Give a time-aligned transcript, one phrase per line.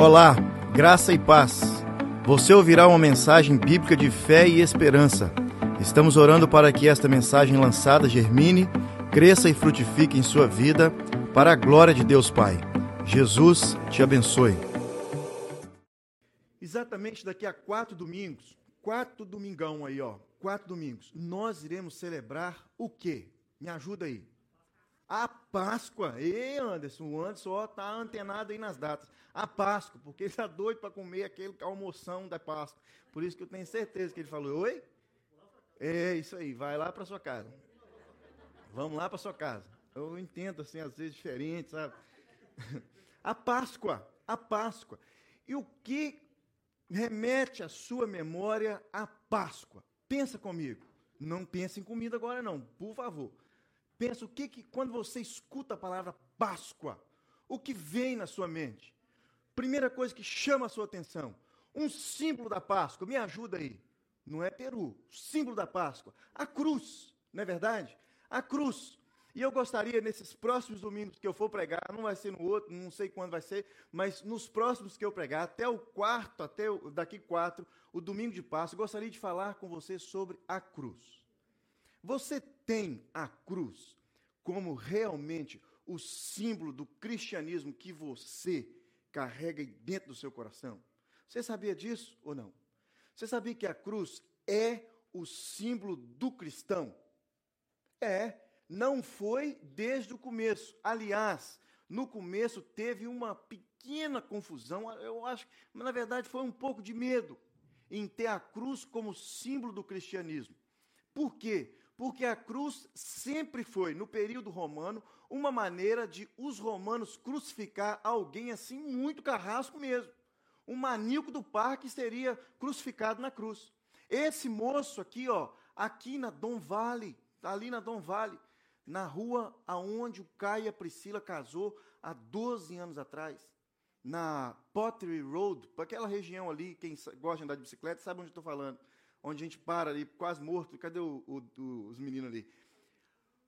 [0.00, 0.36] Olá,
[0.72, 1.60] graça e paz.
[2.24, 5.32] Você ouvirá uma mensagem bíblica de fé e esperança.
[5.80, 8.68] Estamos orando para que esta mensagem lançada germine,
[9.10, 10.92] cresça e frutifique em sua vida,
[11.34, 12.58] para a glória de Deus Pai.
[13.04, 14.54] Jesus te abençoe.
[16.62, 22.88] Exatamente daqui a quatro domingos, quatro domingão aí, ó, quatro domingos, nós iremos celebrar o
[22.88, 23.32] quê?
[23.60, 24.24] Me ajuda aí.
[25.08, 26.14] A Páscoa.
[26.18, 29.10] Ei, Anderson, o Anderson ó, tá antenado aí nas datas.
[29.38, 32.82] A Páscoa, porque ele está doido para comer aquele almoção da Páscoa.
[33.12, 34.82] Por isso que eu tenho certeza que ele falou: Oi?
[35.78, 37.48] É isso aí, vai lá para sua casa.
[38.74, 39.64] Vamos lá para sua casa.
[39.94, 41.94] Eu entendo assim, às vezes diferente, sabe?
[43.22, 44.98] A Páscoa, a Páscoa.
[45.46, 46.20] E o que
[46.90, 49.84] remete à sua memória a Páscoa?
[50.08, 50.84] Pensa comigo.
[51.20, 53.30] Não pense em comida agora não, por favor.
[53.96, 57.00] Pensa o que, que quando você escuta a palavra Páscoa,
[57.46, 58.97] o que vem na sua mente?
[59.58, 61.34] Primeira coisa que chama a sua atenção,
[61.74, 63.76] um símbolo da Páscoa, me ajuda aí.
[64.24, 67.98] Não é peru, símbolo da Páscoa, a cruz, não é verdade?
[68.30, 68.96] A cruz.
[69.34, 72.72] E eu gostaria, nesses próximos domingos que eu for pregar, não vai ser no outro,
[72.72, 76.70] não sei quando vai ser, mas nos próximos que eu pregar, até o quarto, até
[76.70, 81.20] o, daqui quatro, o domingo de Páscoa, gostaria de falar com você sobre a cruz.
[82.00, 83.96] Você tem a cruz
[84.44, 88.68] como realmente o símbolo do cristianismo que você
[89.12, 90.82] carrega dentro do seu coração?
[91.28, 92.52] Você sabia disso ou não?
[93.14, 96.94] Você sabia que a cruz é o símbolo do cristão?
[98.00, 100.78] É, não foi desde o começo.
[100.82, 106.82] Aliás, no começo teve uma pequena confusão, eu acho, mas na verdade foi um pouco
[106.82, 107.38] de medo
[107.90, 110.54] em ter a cruz como símbolo do cristianismo.
[111.12, 111.78] Por quê?
[111.98, 118.50] porque a cruz sempre foi, no período romano, uma maneira de os romanos crucificar alguém
[118.50, 120.12] assim muito carrasco mesmo.
[120.66, 123.72] Um maníaco do parque seria crucificado na cruz.
[124.08, 128.38] Esse moço aqui, ó, aqui na Dom Vale, ali na Dom Vale,
[128.86, 133.48] na rua aonde o Caio e a Priscila casou há 12 anos atrás,
[134.02, 138.28] na Pottery Road, para aquela região ali, quem gosta de andar de bicicleta sabe onde
[138.28, 138.78] eu estou falando
[139.22, 140.78] onde a gente para ali, quase morto.
[140.78, 142.48] Cadê o, o, os meninos ali?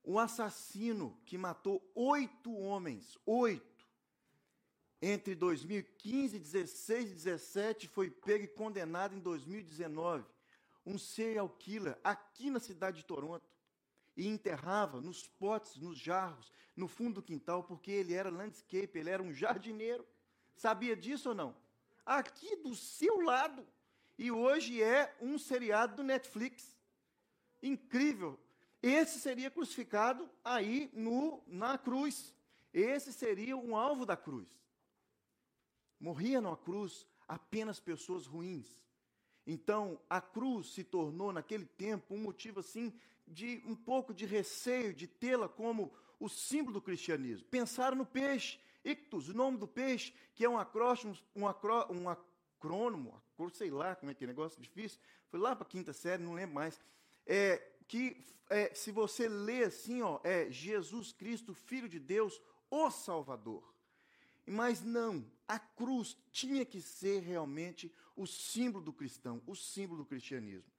[0.03, 3.71] Um assassino que matou oito homens, oito.
[5.01, 10.25] Entre 2015, 16 e 17, foi pego e condenado em 2019.
[10.85, 13.49] Um serial killer aqui na cidade de Toronto.
[14.15, 19.09] E enterrava nos potes, nos jarros, no fundo do quintal, porque ele era landscape, ele
[19.09, 20.05] era um jardineiro.
[20.55, 21.55] Sabia disso ou não?
[22.05, 23.65] Aqui do seu lado
[24.17, 26.77] e hoje é um seriado do Netflix.
[27.63, 28.39] Incrível.
[28.81, 32.33] Esse seria crucificado aí no, na cruz.
[32.73, 34.49] Esse seria um alvo da cruz.
[35.99, 38.81] Morria na cruz apenas pessoas ruins.
[39.45, 42.93] Então, a cruz se tornou, naquele tempo, um motivo assim
[43.27, 47.47] de um pouco de receio de tê-la como o símbolo do cristianismo.
[47.49, 52.09] Pensaram no peixe, ictus, o nome do peixe, que é um acróstico, um, acró, um
[52.09, 53.21] acrônomo,
[53.53, 54.99] sei lá como é que é, negócio difícil,
[55.29, 56.79] foi lá para a quinta série, não lembro mais,
[57.25, 58.15] é, que
[58.49, 63.75] é, se você lê assim, ó, é Jesus Cristo, Filho de Deus, o Salvador.
[64.45, 70.05] Mas não, a cruz tinha que ser realmente o símbolo do cristão, o símbolo do
[70.05, 70.71] cristianismo.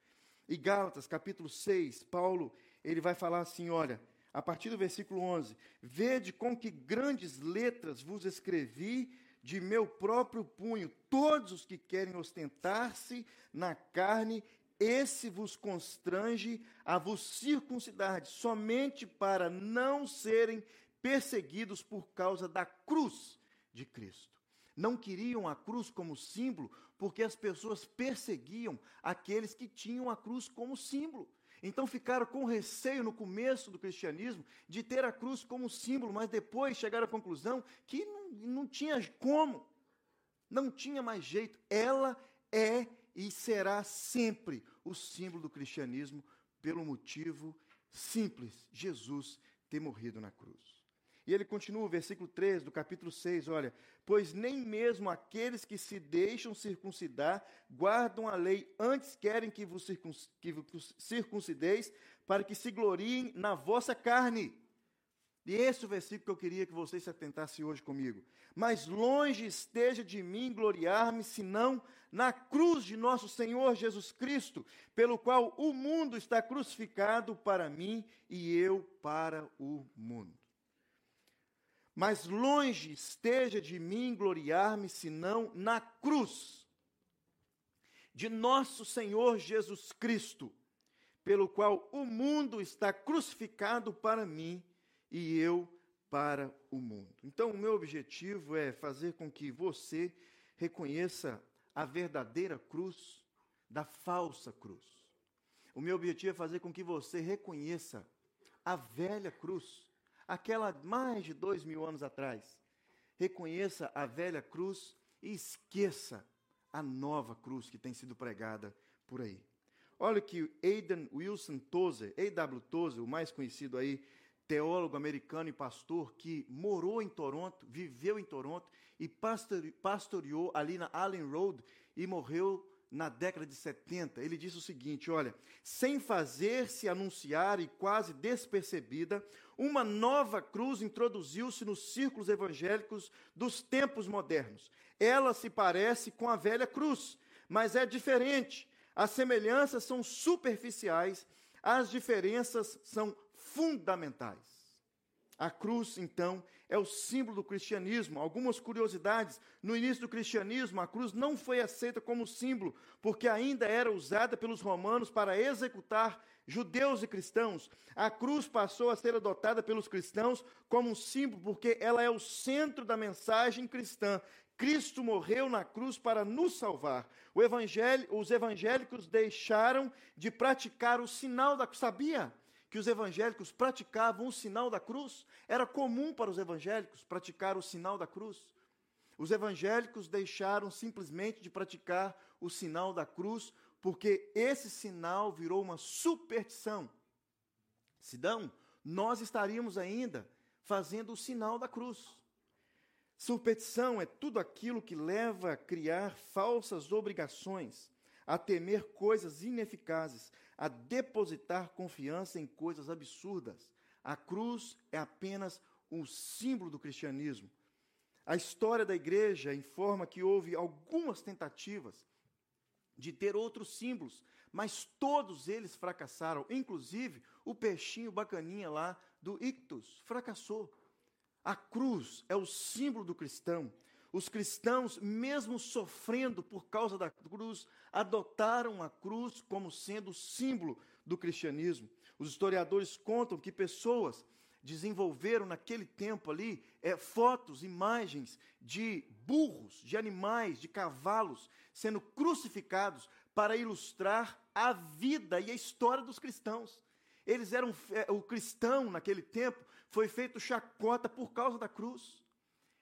[0.48, 2.50] E Gálatas, capítulo 6, Paulo,
[2.82, 4.00] ele vai falar assim, olha,
[4.32, 9.12] a partir do versículo 11: Vede com que grandes letras vos escrevi
[9.42, 14.42] de meu próprio punho, todos os que querem ostentar-se na carne,
[14.82, 20.62] esse vos constrange a vos circuncidar, somente para não serem
[21.00, 23.38] perseguidos por causa da cruz
[23.72, 24.40] de Cristo.
[24.76, 30.48] Não queriam a cruz como símbolo, porque as pessoas perseguiam aqueles que tinham a cruz
[30.48, 31.28] como símbolo.
[31.62, 36.28] Então ficaram com receio no começo do cristianismo de ter a cruz como símbolo, mas
[36.28, 39.64] depois chegaram à conclusão que não, não tinha como,
[40.50, 41.58] não tinha mais jeito.
[41.70, 42.16] Ela
[42.50, 46.24] é e será sempre o símbolo do cristianismo,
[46.60, 47.56] pelo motivo
[47.90, 49.38] simples: Jesus
[49.68, 50.82] ter morrido na cruz.
[51.26, 53.72] E ele continua, versículo 13 do capítulo 6, olha:
[54.04, 59.88] Pois nem mesmo aqueles que se deixam circuncidar guardam a lei, antes querem que vos,
[60.98, 61.92] circuncideis,
[62.26, 64.52] para que se gloriem na vossa carne.
[65.44, 68.22] E esse é o versículo que eu queria que vocês se atentassem hoje comigo.
[68.54, 71.82] Mas longe esteja de mim gloriar-me, senão
[72.12, 74.64] na cruz de nosso Senhor Jesus Cristo,
[74.94, 80.38] pelo qual o mundo está crucificado para mim e eu para o mundo.
[81.94, 86.68] Mas longe esteja de mim gloriar-me, senão na cruz
[88.14, 90.52] de nosso Senhor Jesus Cristo,
[91.24, 94.62] pelo qual o mundo está crucificado para mim
[95.10, 95.66] e eu
[96.10, 97.14] para o mundo.
[97.22, 100.14] Então, o meu objetivo é fazer com que você
[100.56, 101.42] reconheça
[101.74, 103.24] a verdadeira cruz
[103.68, 104.84] da falsa cruz.
[105.74, 108.06] O meu objetivo é fazer com que você reconheça
[108.64, 109.86] a velha cruz,
[110.28, 112.58] aquela mais de dois mil anos atrás.
[113.16, 116.26] Reconheça a velha cruz e esqueça
[116.72, 118.74] a nova cruz que tem sido pregada
[119.06, 119.42] por aí.
[119.98, 122.60] Olha que Aidan Wilson Tozer, A.W.
[122.62, 124.04] Tozer, o mais conhecido aí,
[124.46, 128.68] teólogo americano e pastor que morou em Toronto, viveu em Toronto
[128.98, 131.62] e pastoreou ali na Allen Road
[131.96, 134.22] e morreu na década de 70.
[134.22, 135.34] Ele disse o seguinte: olha,
[135.64, 139.24] sem fazer-se anunciar e quase despercebida,
[139.56, 144.70] uma nova cruz introduziu-se nos círculos evangélicos dos tempos modernos.
[145.00, 147.18] Ela se parece com a velha cruz,
[147.48, 148.68] mas é diferente.
[148.94, 151.26] As semelhanças são superficiais,
[151.62, 154.62] as diferenças são fundamentais.
[155.38, 158.20] A cruz, então, é o símbolo do cristianismo.
[158.20, 163.66] Algumas curiosidades: no início do cristianismo, a cruz não foi aceita como símbolo, porque ainda
[163.66, 167.70] era usada pelos romanos para executar judeus e cristãos.
[167.94, 172.84] A cruz passou a ser adotada pelos cristãos como símbolo, porque ela é o centro
[172.84, 174.20] da mensagem cristã.
[174.56, 177.08] Cristo morreu na cruz para nos salvar.
[177.36, 182.32] Evangelho, os evangélicos deixaram de praticar o sinal da sabia
[182.72, 185.26] que os evangélicos praticavam o sinal da cruz.
[185.46, 188.46] Era comum para os evangélicos praticar o sinal da cruz.
[189.18, 193.52] Os evangélicos deixaram simplesmente de praticar o sinal da cruz,
[193.82, 196.88] porque esse sinal virou uma superstição.
[198.00, 198.50] Sidão,
[198.82, 200.26] nós estaríamos ainda
[200.62, 202.16] fazendo o sinal da cruz.
[203.18, 207.91] Superstição é tudo aquilo que leva a criar falsas obrigações,
[208.32, 213.70] a temer coisas ineficazes, a depositar confiança em coisas absurdas.
[214.02, 217.50] A cruz é apenas um símbolo do cristianismo.
[218.24, 222.08] A história da igreja informa que houve algumas tentativas
[222.96, 230.00] de ter outros símbolos, mas todos eles fracassaram, inclusive o peixinho bacaninha lá do ictus
[230.06, 230.74] fracassou.
[231.44, 233.70] A cruz é o símbolo do cristão.
[234.12, 240.78] Os cristãos, mesmo sofrendo por causa da cruz, adotaram a cruz como sendo o símbolo
[241.04, 241.88] do cristianismo.
[242.18, 244.22] Os historiadores contam que pessoas
[244.62, 253.08] desenvolveram naquele tempo ali é, fotos, imagens de burros, de animais, de cavalos sendo crucificados
[253.34, 256.78] para ilustrar a vida e a história dos cristãos.
[257.26, 262.21] Eles eram é, o cristão naquele tempo foi feito chacota por causa da cruz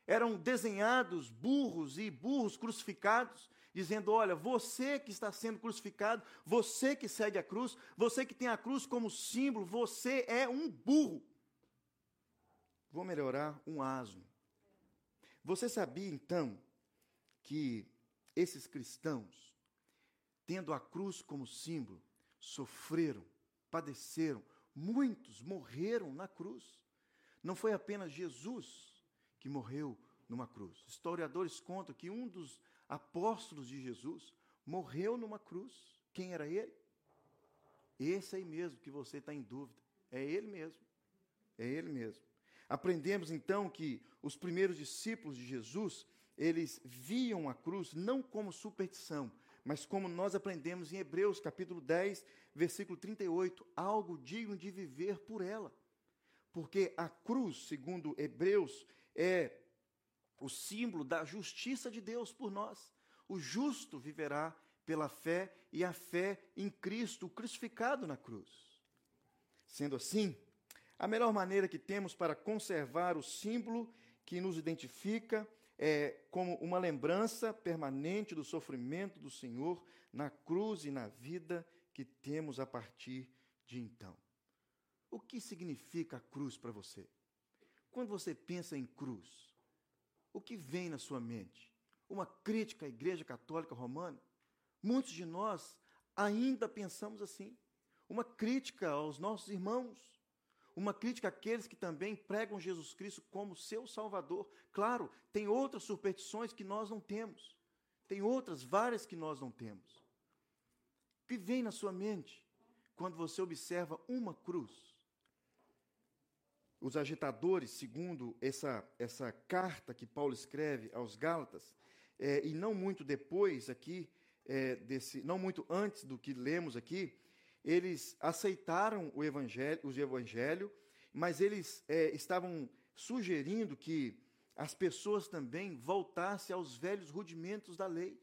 [0.07, 7.09] eram desenhados burros e burros crucificados, dizendo: Olha, você que está sendo crucificado, você que
[7.09, 11.23] segue a cruz, você que tem a cruz como símbolo, você é um burro.
[12.91, 14.27] Vou melhorar um asno.
[15.45, 16.61] Você sabia então
[17.43, 17.87] que
[18.35, 19.55] esses cristãos,
[20.47, 22.03] tendo a cruz como símbolo,
[22.39, 23.25] sofreram,
[23.71, 24.43] padeceram,
[24.75, 26.81] muitos morreram na cruz.
[27.43, 28.90] Não foi apenas Jesus
[29.41, 29.99] que morreu
[30.29, 30.85] numa cruz.
[30.87, 34.33] Historiadores contam que um dos apóstolos de Jesus
[34.65, 35.73] morreu numa cruz.
[36.13, 36.73] Quem era ele?
[37.99, 39.79] Esse aí mesmo que você está em dúvida.
[40.11, 40.81] É ele mesmo.
[41.59, 42.23] É ele mesmo.
[42.69, 46.07] Aprendemos então que os primeiros discípulos de Jesus,
[46.39, 49.31] eles viam a cruz não como superstição,
[49.65, 55.43] mas como nós aprendemos em Hebreus capítulo 10, versículo 38, algo digno de viver por
[55.43, 55.73] ela.
[56.53, 58.87] Porque a cruz, segundo Hebreus,
[59.21, 59.61] é
[60.39, 62.91] o símbolo da justiça de Deus por nós.
[63.29, 68.81] O justo viverá pela fé e a fé em Cristo, crucificado na cruz.
[69.67, 70.35] Sendo assim,
[70.99, 73.93] a melhor maneira que temos para conservar o símbolo
[74.25, 75.47] que nos identifica
[75.79, 82.07] é como uma lembrança permanente do sofrimento do Senhor na cruz e na vida que
[82.07, 83.31] temos a partir
[83.67, 84.17] de então.
[85.11, 87.07] O que significa a cruz para você?
[87.91, 89.55] Quando você pensa em cruz,
[90.33, 91.73] o que vem na sua mente?
[92.09, 94.21] Uma crítica à Igreja Católica Romana?
[94.83, 95.77] Muitos de nós
[96.17, 97.57] ainda pensamos assim.
[98.09, 99.99] Uma crítica aos nossos irmãos.
[100.77, 104.49] Uma crítica àqueles que também pregam Jesus Cristo como seu Salvador.
[104.73, 107.57] Claro, tem outras superstições que nós não temos.
[108.07, 109.97] Tem outras, várias que nós não temos.
[111.23, 112.45] O que vem na sua mente
[112.97, 114.90] quando você observa uma cruz?
[116.81, 121.75] Os agitadores, segundo essa, essa carta que Paulo escreve aos Gálatas,
[122.19, 124.09] é, e não muito depois aqui,
[124.47, 127.15] é, desse, não muito antes do que lemos aqui,
[127.65, 130.73] eles aceitaram o evangelho, o evangelho
[131.13, 134.19] mas eles é, estavam sugerindo que
[134.55, 138.21] as pessoas também voltassem aos velhos rudimentos da lei.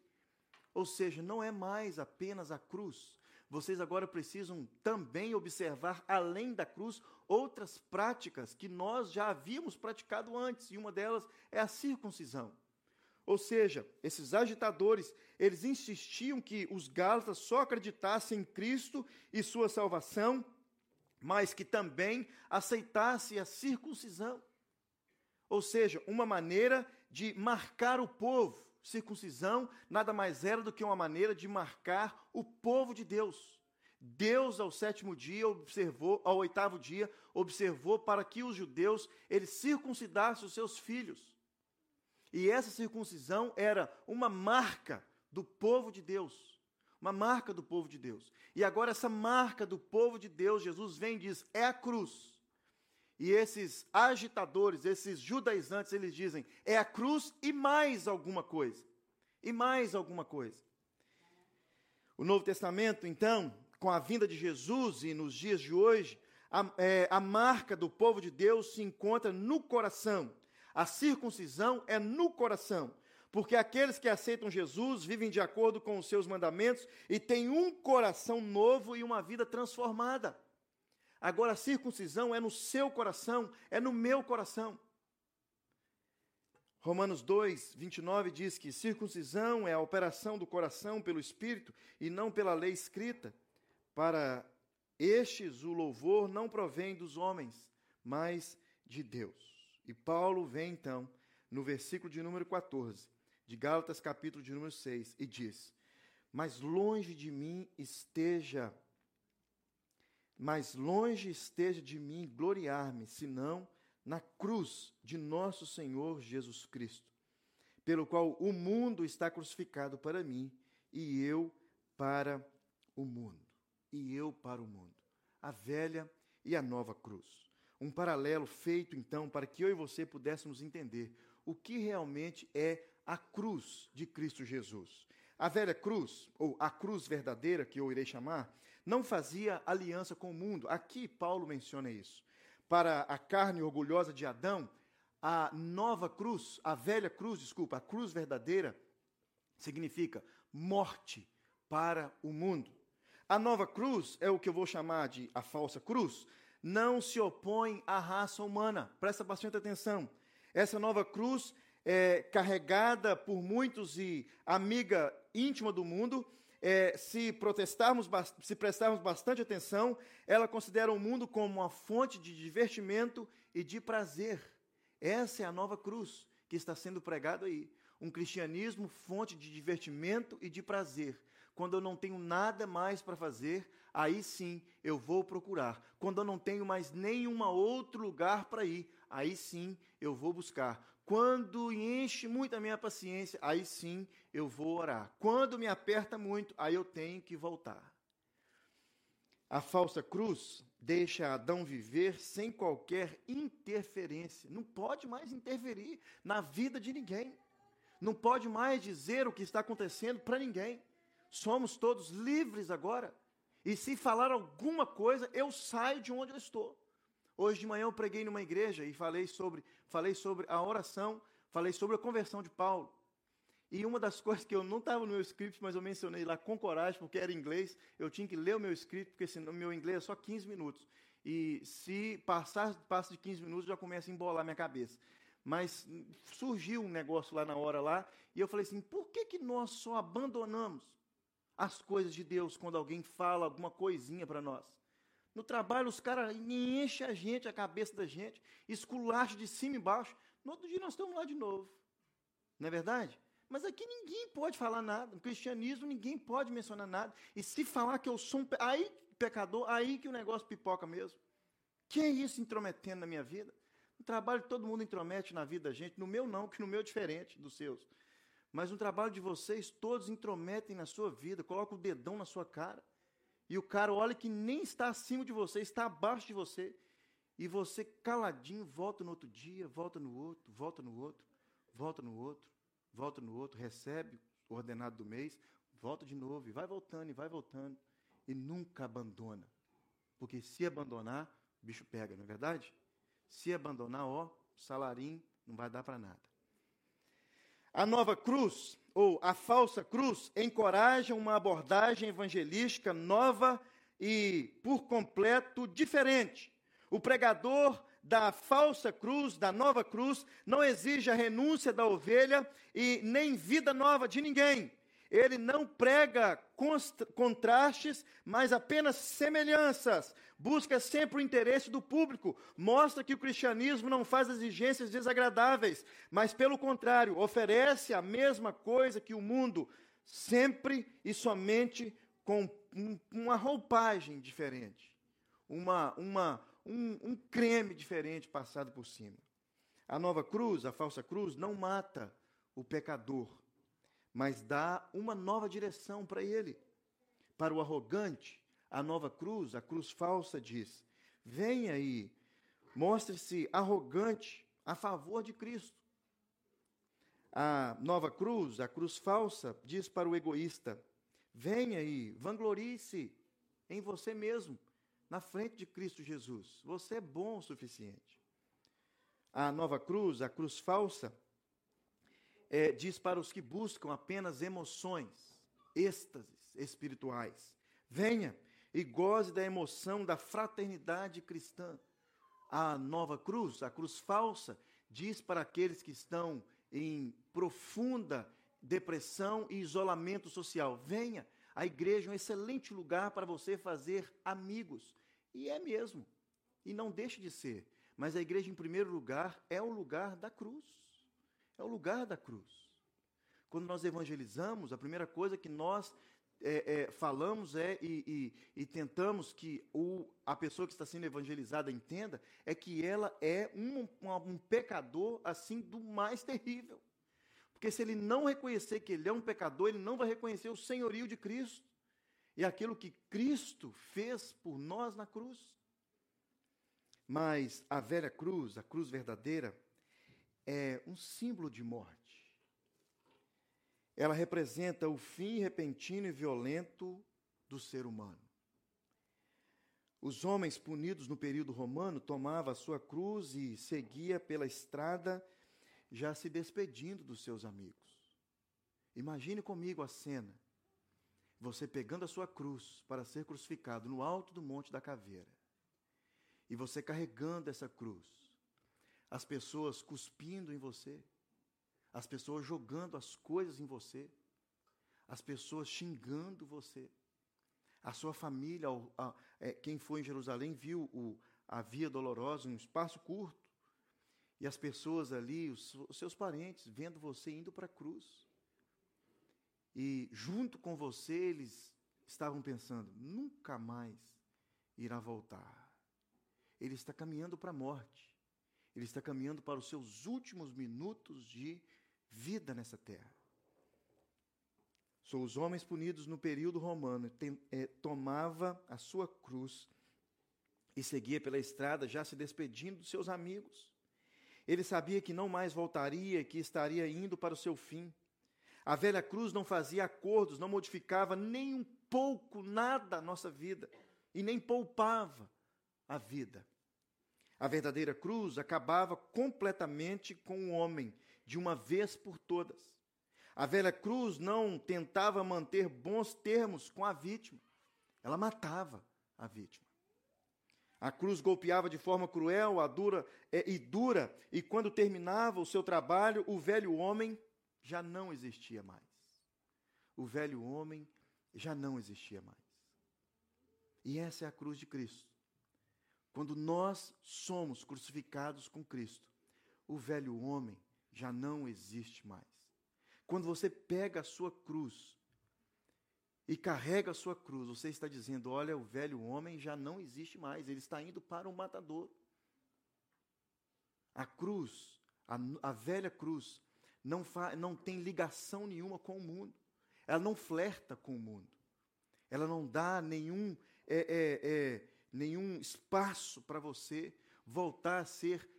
[0.73, 3.16] Ou seja, não é mais apenas a cruz.
[3.49, 10.37] Vocês agora precisam também observar, além da cruz, outras práticas que nós já havíamos praticado
[10.37, 12.53] antes, e uma delas é a circuncisão.
[13.25, 19.69] Ou seja, esses agitadores, eles insistiam que os gálatas só acreditassem em Cristo e sua
[19.69, 20.43] salvação,
[21.21, 24.41] mas que também aceitassem a circuncisão.
[25.49, 28.66] Ou seja, uma maneira de marcar o povo.
[28.87, 33.59] Circuncisão nada mais era do que uma maneira de marcar o povo de Deus.
[33.99, 40.45] Deus ao sétimo dia observou, ao oitavo dia observou para que os judeus eles circuncidassem
[40.45, 41.35] os seus filhos.
[42.31, 46.57] E essa circuncisão era uma marca do povo de Deus.
[47.01, 48.31] Uma marca do povo de Deus.
[48.55, 52.36] E agora, essa marca do povo de Deus, Jesus vem e diz: é a cruz.
[53.19, 58.83] E esses agitadores, esses judaizantes, eles dizem: é a cruz e mais alguma coisa.
[59.41, 60.63] E mais alguma coisa.
[62.17, 66.19] O Novo Testamento, então, com a vinda de Jesus e nos dias de hoje,
[66.49, 70.33] a, é, a marca do povo de Deus se encontra no coração.
[70.73, 72.93] A circuncisão é no coração,
[73.31, 77.71] porque aqueles que aceitam Jesus vivem de acordo com os seus mandamentos e têm um
[77.71, 80.37] coração novo e uma vida transformada.
[81.19, 84.79] Agora, a circuncisão é no seu coração, é no meu coração.
[86.79, 92.31] Romanos 2, 29 diz que circuncisão é a operação do coração pelo Espírito e não
[92.31, 93.33] pela lei escrita.
[93.93, 94.45] Para
[94.97, 97.69] estes, o louvor não provém dos homens,
[98.03, 99.81] mas de Deus.
[99.85, 101.09] E Paulo vem então
[101.49, 103.09] no versículo de número 14,
[103.45, 105.73] de Gálatas, capítulo de número 6, e diz:
[106.31, 108.73] Mas longe de mim esteja,
[110.37, 113.67] mas longe esteja de mim gloriar-me, senão
[114.05, 117.11] na cruz de nosso Senhor Jesus Cristo,
[117.83, 120.51] pelo qual o mundo está crucificado para mim
[120.93, 121.53] e eu
[121.97, 122.45] para
[122.95, 123.39] o mundo.
[123.91, 124.93] E eu para o mundo.
[125.41, 126.09] A velha
[126.43, 127.47] e a nova cruz
[127.79, 131.13] um paralelo feito então para que eu e você pudéssemos entender
[131.45, 135.07] o que realmente é a cruz de Cristo Jesus.
[135.37, 138.53] A velha cruz, ou a cruz verdadeira, que eu irei chamar,
[138.87, 140.65] não fazia aliança com o mundo.
[140.69, 142.23] Aqui Paulo menciona isso.
[142.69, 144.69] Para a carne orgulhosa de Adão,
[145.21, 148.73] a nova cruz, a velha cruz, desculpa, a cruz verdadeira,
[149.57, 151.29] significa morte
[151.67, 152.71] para o mundo.
[153.27, 156.25] A nova cruz é o que eu vou chamar de a falsa cruz,
[156.63, 158.89] não se opõe à raça humana.
[159.01, 160.09] Presta bastante atenção.
[160.53, 161.53] Essa nova cruz
[161.83, 166.25] é carregada por muitos e amiga íntima do mundo.
[166.61, 168.09] É, se protestarmos,
[168.41, 173.79] se prestarmos bastante atenção, ela considera o mundo como uma fonte de divertimento e de
[173.79, 174.41] prazer.
[174.99, 177.71] Essa é a nova cruz que está sendo pregada aí.
[177.99, 181.19] Um cristianismo fonte de divertimento e de prazer.
[181.53, 185.83] Quando eu não tenho nada mais para fazer, aí sim eu vou procurar.
[185.99, 190.83] Quando eu não tenho mais nenhum outro lugar para ir, aí sim eu vou buscar.
[191.07, 195.09] Quando enche muito a minha paciência, aí sim eu vou orar.
[195.17, 197.81] Quando me aperta muito, aí eu tenho que voltar.
[199.49, 204.49] A falsa cruz deixa Adão viver sem qualquer interferência.
[204.49, 207.39] Não pode mais interferir na vida de ninguém.
[208.01, 210.83] Não pode mais dizer o que está acontecendo para ninguém.
[211.31, 213.15] Somos todos livres agora.
[213.63, 216.77] E se falar alguma coisa, eu saio de onde eu estou.
[217.37, 221.73] Hoje de manhã eu preguei numa igreja e falei sobre, falei sobre a oração, falei
[221.73, 222.93] sobre a conversão de Paulo.
[223.71, 226.37] E uma das coisas que eu não estava no meu script, mas eu mencionei lá
[226.37, 229.73] com coragem, porque era inglês, eu tinha que ler o meu script, porque senão meu
[229.73, 230.87] inglês é só 15 minutos.
[231.25, 234.97] E se passar passa de 15 minutos, já começa a embolar minha cabeça.
[235.43, 235.87] Mas
[236.25, 239.71] surgiu um negócio lá na hora lá, e eu falei assim: por que, que nós
[239.71, 240.83] só abandonamos
[241.57, 244.63] as coisas de Deus quando alguém fala alguma coisinha para nós.
[245.37, 249.77] No trabalho, os caras enchem a gente, a cabeça da gente, esculacham de cima e
[249.77, 250.17] embaixo.
[250.43, 251.71] No outro dia, nós estamos lá de novo.
[252.57, 253.21] Não é verdade?
[253.47, 255.13] Mas aqui ninguém pode falar nada.
[255.13, 257.13] No cristianismo, ninguém pode mencionar nada.
[257.35, 258.57] E se falar que eu sou um pe...
[258.59, 261.19] aí, pecador, aí que o negócio pipoca mesmo.
[261.87, 263.53] Que é isso intrometendo na minha vida?
[263.99, 265.99] No trabalho, todo mundo intromete na vida da gente.
[265.99, 267.87] No meu, não, que no meu é diferente dos seus.
[268.51, 272.43] Mas no trabalho de vocês, todos intrometem na sua vida, colocam o dedão na sua
[272.43, 272.83] cara.
[273.49, 276.75] E o cara olha que nem está acima de você, está abaixo de você.
[277.37, 281.25] E você caladinho, volta no outro dia, volta no outro, volta no outro,
[281.73, 282.51] volta no outro,
[282.91, 285.39] volta no outro, recebe o ordenado do mês,
[285.79, 287.77] volta de novo, e vai voltando, e vai voltando,
[288.27, 289.45] e nunca abandona.
[290.17, 291.29] Porque se abandonar,
[291.61, 292.73] o bicho pega, não é verdade?
[293.27, 296.19] Se abandonar, ó, salarinho não vai dar para nada.
[297.71, 303.61] A nova cruz, ou a falsa cruz, encoraja uma abordagem evangelística nova
[303.99, 306.51] e por completo diferente.
[306.89, 312.99] O pregador da falsa cruz, da nova cruz, não exige a renúncia da ovelha e
[313.03, 314.71] nem vida nova de ninguém.
[315.09, 316.37] Ele não prega
[317.15, 320.13] contrastes, mas apenas semelhanças.
[320.37, 322.37] Busca sempre o interesse do público.
[322.55, 329.01] Mostra que o cristianismo não faz exigências desagradáveis, mas, pelo contrário, oferece a mesma coisa
[329.01, 329.67] que o mundo,
[330.03, 332.49] sempre e somente com
[333.11, 334.93] uma roupagem diferente,
[335.47, 339.17] uma, uma, um, um creme diferente passado por cima.
[339.87, 342.13] A nova cruz, a falsa cruz, não mata
[342.53, 343.29] o pecador,
[344.13, 346.57] mas dá uma nova direção para ele.
[347.37, 350.85] Para o arrogante, a nova cruz, a cruz falsa, diz:
[351.23, 352.11] venha aí,
[352.75, 355.77] mostre-se arrogante a favor de Cristo.
[357.31, 360.81] A nova cruz, a cruz falsa, diz para o egoísta:
[361.33, 363.15] venha aí, vanglorie-se
[363.69, 364.57] em você mesmo,
[365.09, 366.61] na frente de Cristo Jesus.
[366.63, 368.21] Você é bom o suficiente.
[369.31, 371.15] A nova cruz, a cruz falsa,
[372.49, 375.39] é, diz para os que buscam apenas emoções,
[375.75, 377.53] êxtases espirituais:
[377.89, 378.35] venha
[378.73, 381.79] e goze da emoção da fraternidade cristã.
[382.49, 384.57] A nova cruz, a cruz falsa,
[384.89, 392.11] diz para aqueles que estão em profunda depressão e isolamento social: venha, a igreja é
[392.11, 394.95] um excelente lugar para você fazer amigos.
[395.33, 396.05] E é mesmo,
[396.65, 397.67] e não deixe de ser.
[397.95, 400.63] Mas a igreja, em primeiro lugar, é o lugar da cruz.
[401.57, 402.71] É o lugar da cruz.
[403.49, 405.95] Quando nós evangelizamos, a primeira coisa que nós
[406.41, 408.03] é, é, falamos é e,
[408.55, 413.15] e, e, tentamos que o, a pessoa que está sendo evangelizada entenda é que ela
[413.21, 416.79] é um, um, um pecador assim do mais terrível.
[417.53, 420.55] Porque se ele não reconhecer que ele é um pecador, ele não vai reconhecer o
[420.55, 421.67] senhorio de Cristo
[422.35, 425.57] e aquilo que Cristo fez por nós na cruz.
[427.07, 429.57] Mas a velha cruz, a cruz verdadeira,
[430.47, 432.33] é um símbolo de morte.
[433.97, 437.03] Ela representa o fim repentino e violento
[437.49, 438.21] do ser humano.
[439.99, 445.25] Os homens punidos no período romano tomavam a sua cruz e seguia pela estrada
[445.91, 448.07] já se despedindo dos seus amigos.
[448.95, 450.33] Imagine comigo a cena.
[451.39, 455.27] Você pegando a sua cruz para ser crucificado no alto do Monte da Caveira.
[456.49, 458.26] E você carregando essa cruz
[459.09, 461.03] as pessoas cuspindo em você,
[461.93, 464.09] as pessoas jogando as coisas em você,
[465.07, 466.89] as pessoas xingando você.
[467.81, 468.67] A sua família,
[469.39, 471.17] é, quem foi em Jerusalém, viu
[471.47, 473.47] a via dolorosa, um espaço curto,
[474.39, 478.27] e as pessoas ali, os seus parentes, vendo você indo para a cruz.
[479.73, 481.73] E junto com você, eles
[482.05, 483.97] estavam pensando: nunca mais
[484.77, 485.71] irá voltar.
[486.59, 488.11] Ele está caminhando para a morte.
[488.77, 491.59] Ele está caminhando para os seus últimos minutos de
[492.11, 493.11] vida nessa terra.
[495.03, 499.67] São os homens punidos no período romano, tem, é, tomava a sua cruz
[500.75, 503.71] e seguia pela estrada, já se despedindo dos seus amigos.
[504.47, 507.91] Ele sabia que não mais voltaria, que estaria indo para o seu fim.
[508.63, 513.67] A velha cruz não fazia acordos, não modificava nem um pouco nada a nossa vida
[514.13, 515.27] e nem poupava
[515.87, 516.45] a vida.
[517.39, 520.93] A verdadeira cruz acabava completamente com o homem,
[521.25, 522.75] de uma vez por todas.
[523.35, 527.39] A velha cruz não tentava manter bons termos com a vítima,
[528.03, 528.83] ela matava
[529.17, 529.67] a vítima.
[530.79, 535.45] A cruz golpeava de forma cruel a dura, é, e dura, e quando terminava o
[535.45, 537.19] seu trabalho, o velho homem
[537.61, 538.83] já não existia mais.
[539.95, 540.87] O velho homem
[541.33, 542.37] já não existia mais.
[543.83, 545.16] E essa é a cruz de Cristo.
[546.17, 549.05] Quando nós somos crucificados com Cristo,
[549.67, 550.57] o velho homem
[550.91, 552.25] já não existe mais.
[553.05, 554.97] Quando você pega a sua cruz
[556.27, 560.17] e carrega a sua cruz, você está dizendo: olha, o velho homem já não existe
[560.17, 561.87] mais, ele está indo para o matador.
[563.93, 566.41] A cruz, a, a velha cruz,
[566.83, 569.35] não, fa, não tem ligação nenhuma com o mundo.
[569.85, 571.27] Ela não flerta com o mundo.
[572.09, 573.37] Ela não dá nenhum.
[573.67, 576.93] É, é, é, nenhum espaço para você
[577.25, 578.29] voltar a ser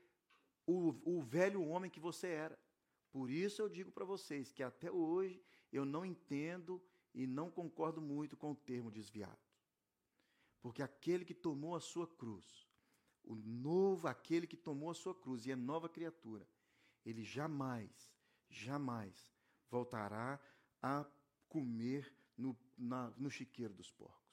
[0.67, 2.59] o, o velho homem que você era.
[3.11, 6.83] Por isso eu digo para vocês que até hoje eu não entendo
[7.15, 9.39] e não concordo muito com o termo desviado.
[10.61, 12.69] Porque aquele que tomou a sua cruz,
[13.25, 16.49] o novo, aquele que tomou a sua cruz e é nova criatura,
[17.05, 18.13] ele jamais,
[18.49, 19.33] jamais
[19.71, 20.41] voltará
[20.83, 21.07] a
[21.49, 24.28] comer no, na, no chiqueiro dos porcos.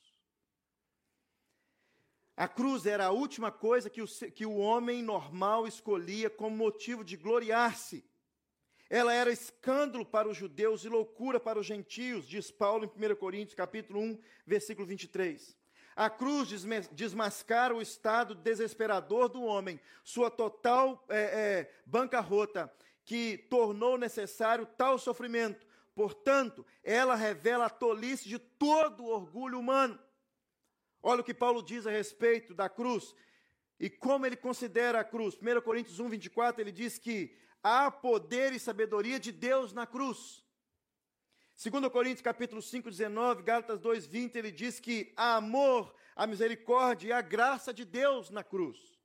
[2.38, 7.04] A cruz era a última coisa que o, que o homem normal escolhia como motivo
[7.04, 8.04] de gloriar-se.
[8.89, 13.15] Ela era escândalo para os judeus e loucura para os gentios, diz Paulo em 1
[13.15, 15.58] Coríntios, capítulo 1, versículo 23.
[15.95, 16.50] A cruz
[16.91, 22.71] desmascara o estado desesperador do homem, sua total é, é, bancarrota,
[23.06, 25.65] que tornou necessário tal sofrimento.
[25.95, 29.98] Portanto, ela revela a tolice de todo o orgulho humano.
[31.08, 33.13] Olha o que Paulo diz a respeito da cruz
[33.80, 35.36] e como ele considera a cruz.
[35.36, 40.44] 1 Coríntios 1, 24, ele diz que há poder e sabedoria de Deus na cruz.
[41.63, 47.10] 2 Coríntios capítulo 5, 19, Gálatas 2, 20, ele diz que há amor, a misericórdia
[47.10, 49.00] e a graça de Deus na cruz.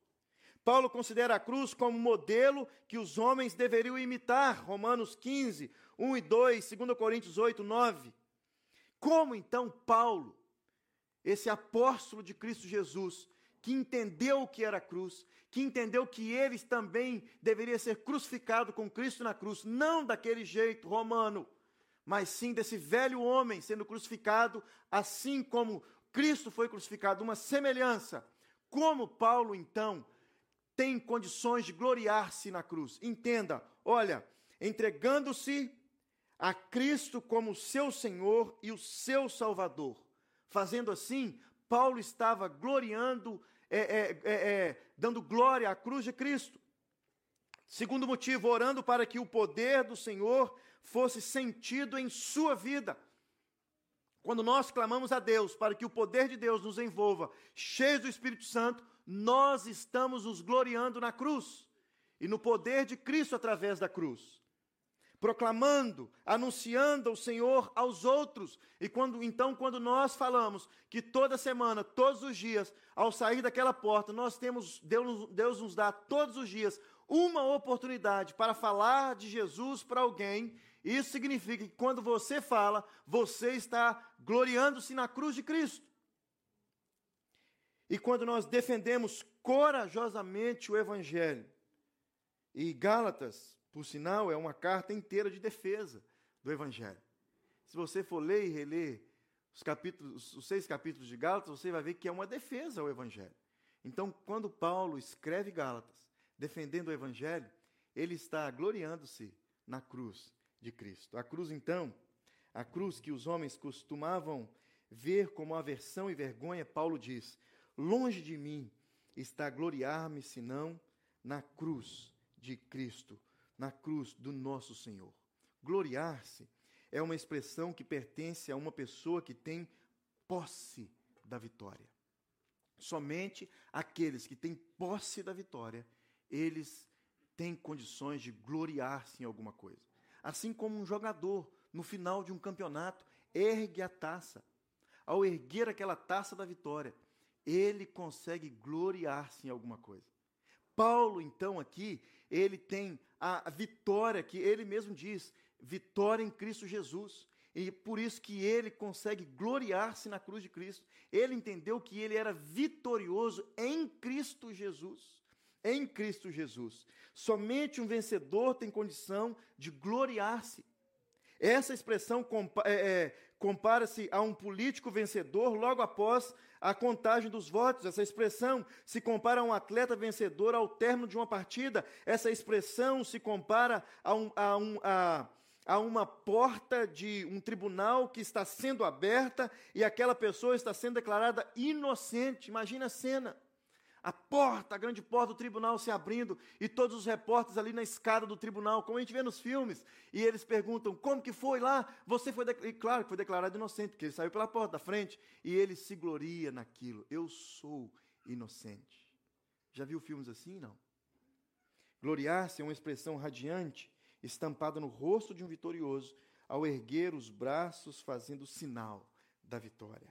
[0.65, 6.21] Paulo considera a cruz como modelo que os homens deveriam imitar, Romanos 15, 1 e
[6.23, 8.11] 2, 2 Coríntios 8, 9.
[8.99, 10.40] Como então Paulo
[11.25, 13.29] esse apóstolo de Cristo Jesus,
[13.61, 18.73] que entendeu o que era a cruz, que entendeu que eles também deveria ser crucificado
[18.73, 21.47] com Cristo na cruz, não daquele jeito romano,
[22.05, 28.27] mas sim desse velho homem sendo crucificado, assim como Cristo foi crucificado, uma semelhança.
[28.69, 30.05] Como Paulo, então,
[30.77, 32.99] tem condições de gloriar-se na cruz?
[33.03, 34.27] Entenda, olha,
[34.61, 35.71] entregando-se
[36.39, 40.01] a Cristo como seu Senhor e o seu Salvador.
[40.51, 46.61] Fazendo assim, Paulo estava gloriando, é, é, é, é, dando glória à cruz de Cristo.
[47.69, 52.99] Segundo motivo, orando para que o poder do Senhor fosse sentido em sua vida.
[54.23, 58.09] Quando nós clamamos a Deus para que o poder de Deus nos envolva, cheios do
[58.09, 61.67] Espírito Santo, nós estamos nos gloriando na cruz
[62.21, 64.40] e no poder de Cristo através da cruz
[65.21, 68.59] proclamando, anunciando o Senhor aos outros.
[68.81, 73.73] E quando então, quando nós falamos que toda semana, todos os dias, ao sair daquela
[73.73, 79.29] porta, nós temos Deus, Deus nos dá todos os dias uma oportunidade para falar de
[79.29, 80.59] Jesus para alguém.
[80.83, 85.87] Isso significa que quando você fala, você está gloriando-se na cruz de Cristo.
[87.91, 91.45] E quando nós defendemos corajosamente o Evangelho,
[92.55, 96.03] e Gálatas por sinal, é uma carta inteira de defesa
[96.43, 97.01] do Evangelho.
[97.65, 99.03] Se você for ler e reler
[99.55, 102.89] os, capítulos, os seis capítulos de Gálatas, você vai ver que é uma defesa ao
[102.89, 103.35] Evangelho.
[103.85, 107.49] Então, quando Paulo escreve Gálatas, defendendo o Evangelho,
[107.95, 109.33] ele está gloriando-se
[109.67, 111.17] na cruz de Cristo.
[111.17, 111.95] A cruz, então,
[112.53, 114.49] a cruz que os homens costumavam
[114.91, 117.39] ver como aversão e vergonha, Paulo diz:
[117.77, 118.71] Longe de mim
[119.17, 120.79] está gloriar-me, senão
[121.23, 123.19] na cruz de Cristo
[123.61, 125.13] na cruz do nosso Senhor.
[125.63, 126.49] Gloriar-se
[126.91, 129.69] é uma expressão que pertence a uma pessoa que tem
[130.27, 130.91] posse
[131.23, 131.87] da vitória.
[132.79, 135.87] Somente aqueles que têm posse da vitória,
[136.31, 136.89] eles
[137.37, 139.83] têm condições de gloriar-se em alguma coisa.
[140.23, 144.43] Assim como um jogador, no final de um campeonato, ergue a taça.
[145.05, 146.95] Ao erguer aquela taça da vitória,
[147.45, 150.07] ele consegue gloriar-se em alguma coisa.
[150.75, 157.29] Paulo, então, aqui, ele tem a vitória que ele mesmo diz, vitória em Cristo Jesus.
[157.55, 160.87] E por isso que ele consegue gloriar-se na cruz de Cristo.
[161.11, 165.21] Ele entendeu que ele era vitorioso em Cristo Jesus.
[165.63, 166.87] Em Cristo Jesus.
[167.13, 170.65] Somente um vencedor tem condição de gloriar-se.
[171.41, 172.25] Essa expressão
[172.65, 177.87] é, é, compara-se a um político vencedor logo após a contagem dos votos.
[177.87, 181.83] Essa expressão se compara a um atleta vencedor ao término de uma partida.
[182.05, 185.29] Essa expressão se compara a, um, a, um, a,
[185.65, 190.97] a uma porta de um tribunal que está sendo aberta e aquela pessoa está sendo
[190.97, 192.51] declarada inocente.
[192.51, 193.35] Imagina a cena
[194.03, 197.83] a porta, a grande porta do tribunal se abrindo e todos os repórteres ali na
[197.83, 201.61] escada do tribunal, como a gente vê nos filmes, e eles perguntam: como que foi
[201.61, 201.87] lá?
[202.07, 205.19] Você foi, e claro que foi declarado inocente, porque ele saiu pela porta da frente
[205.45, 207.07] e ele se gloria naquilo.
[207.11, 207.93] Eu sou
[208.25, 209.07] inocente.
[209.73, 210.59] Já viu filmes assim?
[210.59, 210.77] Não.
[212.03, 216.17] Gloriar-se é uma expressão radiante, estampada no rosto de um vitorioso,
[216.49, 219.07] ao erguer os braços, fazendo o sinal
[219.43, 220.09] da vitória.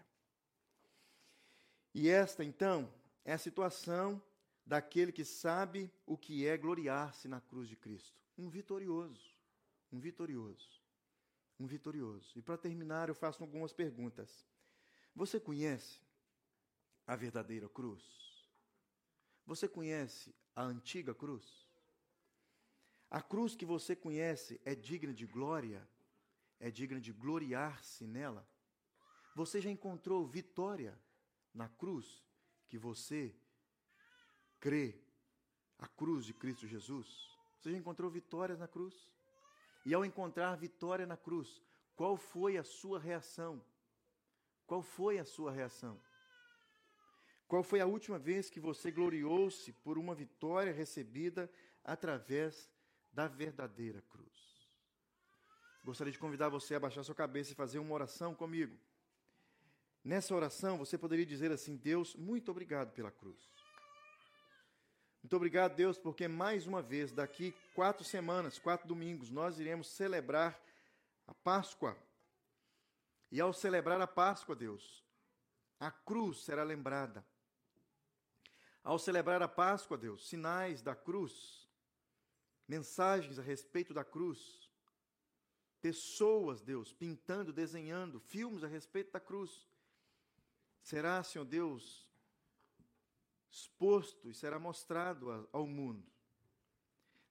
[1.94, 2.94] E esta, então,
[3.30, 4.20] é a situação
[4.66, 8.20] daquele que sabe o que é gloriar-se na cruz de Cristo.
[8.36, 9.38] Um vitorioso.
[9.92, 10.82] Um vitorioso.
[11.60, 12.40] Um vitorioso.
[12.40, 14.48] E para terminar, eu faço algumas perguntas.
[15.16, 16.02] Você conhece
[17.06, 18.04] a verdadeira cruz?
[19.46, 21.70] Você conhece a antiga cruz?
[23.12, 25.88] A cruz que você conhece é digna de glória?
[26.60, 28.44] É digna de gloriar-se nela?
[29.36, 31.00] Você já encontrou vitória
[31.54, 32.28] na cruz
[32.70, 33.36] que você
[34.60, 34.96] crê?
[35.78, 37.08] A cruz de Cristo Jesus?
[37.58, 38.96] Você já encontrou vitórias na cruz?
[39.86, 41.62] E ao encontrar vitória na cruz,
[41.96, 43.64] qual foi a sua reação?
[44.68, 46.00] Qual foi a sua reação?
[47.48, 51.52] Qual foi a última vez que você gloriou-se por uma vitória recebida
[51.84, 52.70] através
[53.12, 54.70] da verdadeira cruz?
[55.84, 58.78] Gostaria de convidar você a baixar sua cabeça e fazer uma oração comigo.
[60.10, 63.38] Nessa oração, você poderia dizer assim: Deus, muito obrigado pela cruz.
[65.22, 70.60] Muito obrigado, Deus, porque mais uma vez, daqui quatro semanas, quatro domingos, nós iremos celebrar
[71.28, 71.96] a Páscoa.
[73.32, 75.06] E ao celebrar a Páscoa, Deus,
[75.80, 77.24] a cruz será lembrada.
[78.84, 81.70] Ao celebrar a Páscoa, Deus, sinais da cruz,
[82.68, 84.68] mensagens a respeito da cruz,
[85.80, 89.69] pessoas, Deus, pintando, desenhando, filmes a respeito da cruz.
[90.82, 92.10] Será, Senhor Deus,
[93.50, 96.10] exposto e será mostrado ao mundo.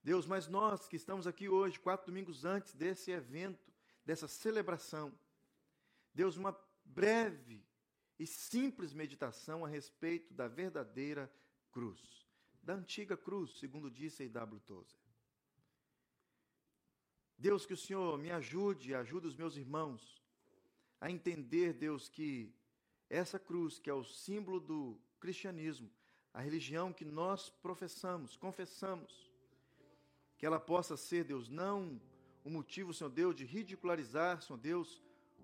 [0.02, 3.72] Deus, mas nós que estamos aqui hoje, quatro domingos antes desse evento,
[4.04, 5.12] dessa celebração.
[6.14, 7.64] Deus, uma breve
[8.18, 11.32] e simples meditação a respeito da verdadeira
[11.70, 12.26] cruz,
[12.62, 14.60] da antiga cruz, segundo disse A.W.
[14.60, 14.98] Tozer.
[17.36, 20.20] Deus, que o Senhor me ajude, ajude os meus irmãos
[21.00, 22.52] a entender, Deus, que
[23.08, 25.90] essa cruz, que é o símbolo do cristianismo,
[26.32, 29.30] a religião que nós professamos, confessamos,
[30.36, 32.00] que ela possa ser, Deus, não
[32.44, 35.02] o motivo, Senhor Deus, de ridicularizar, Senhor Deus,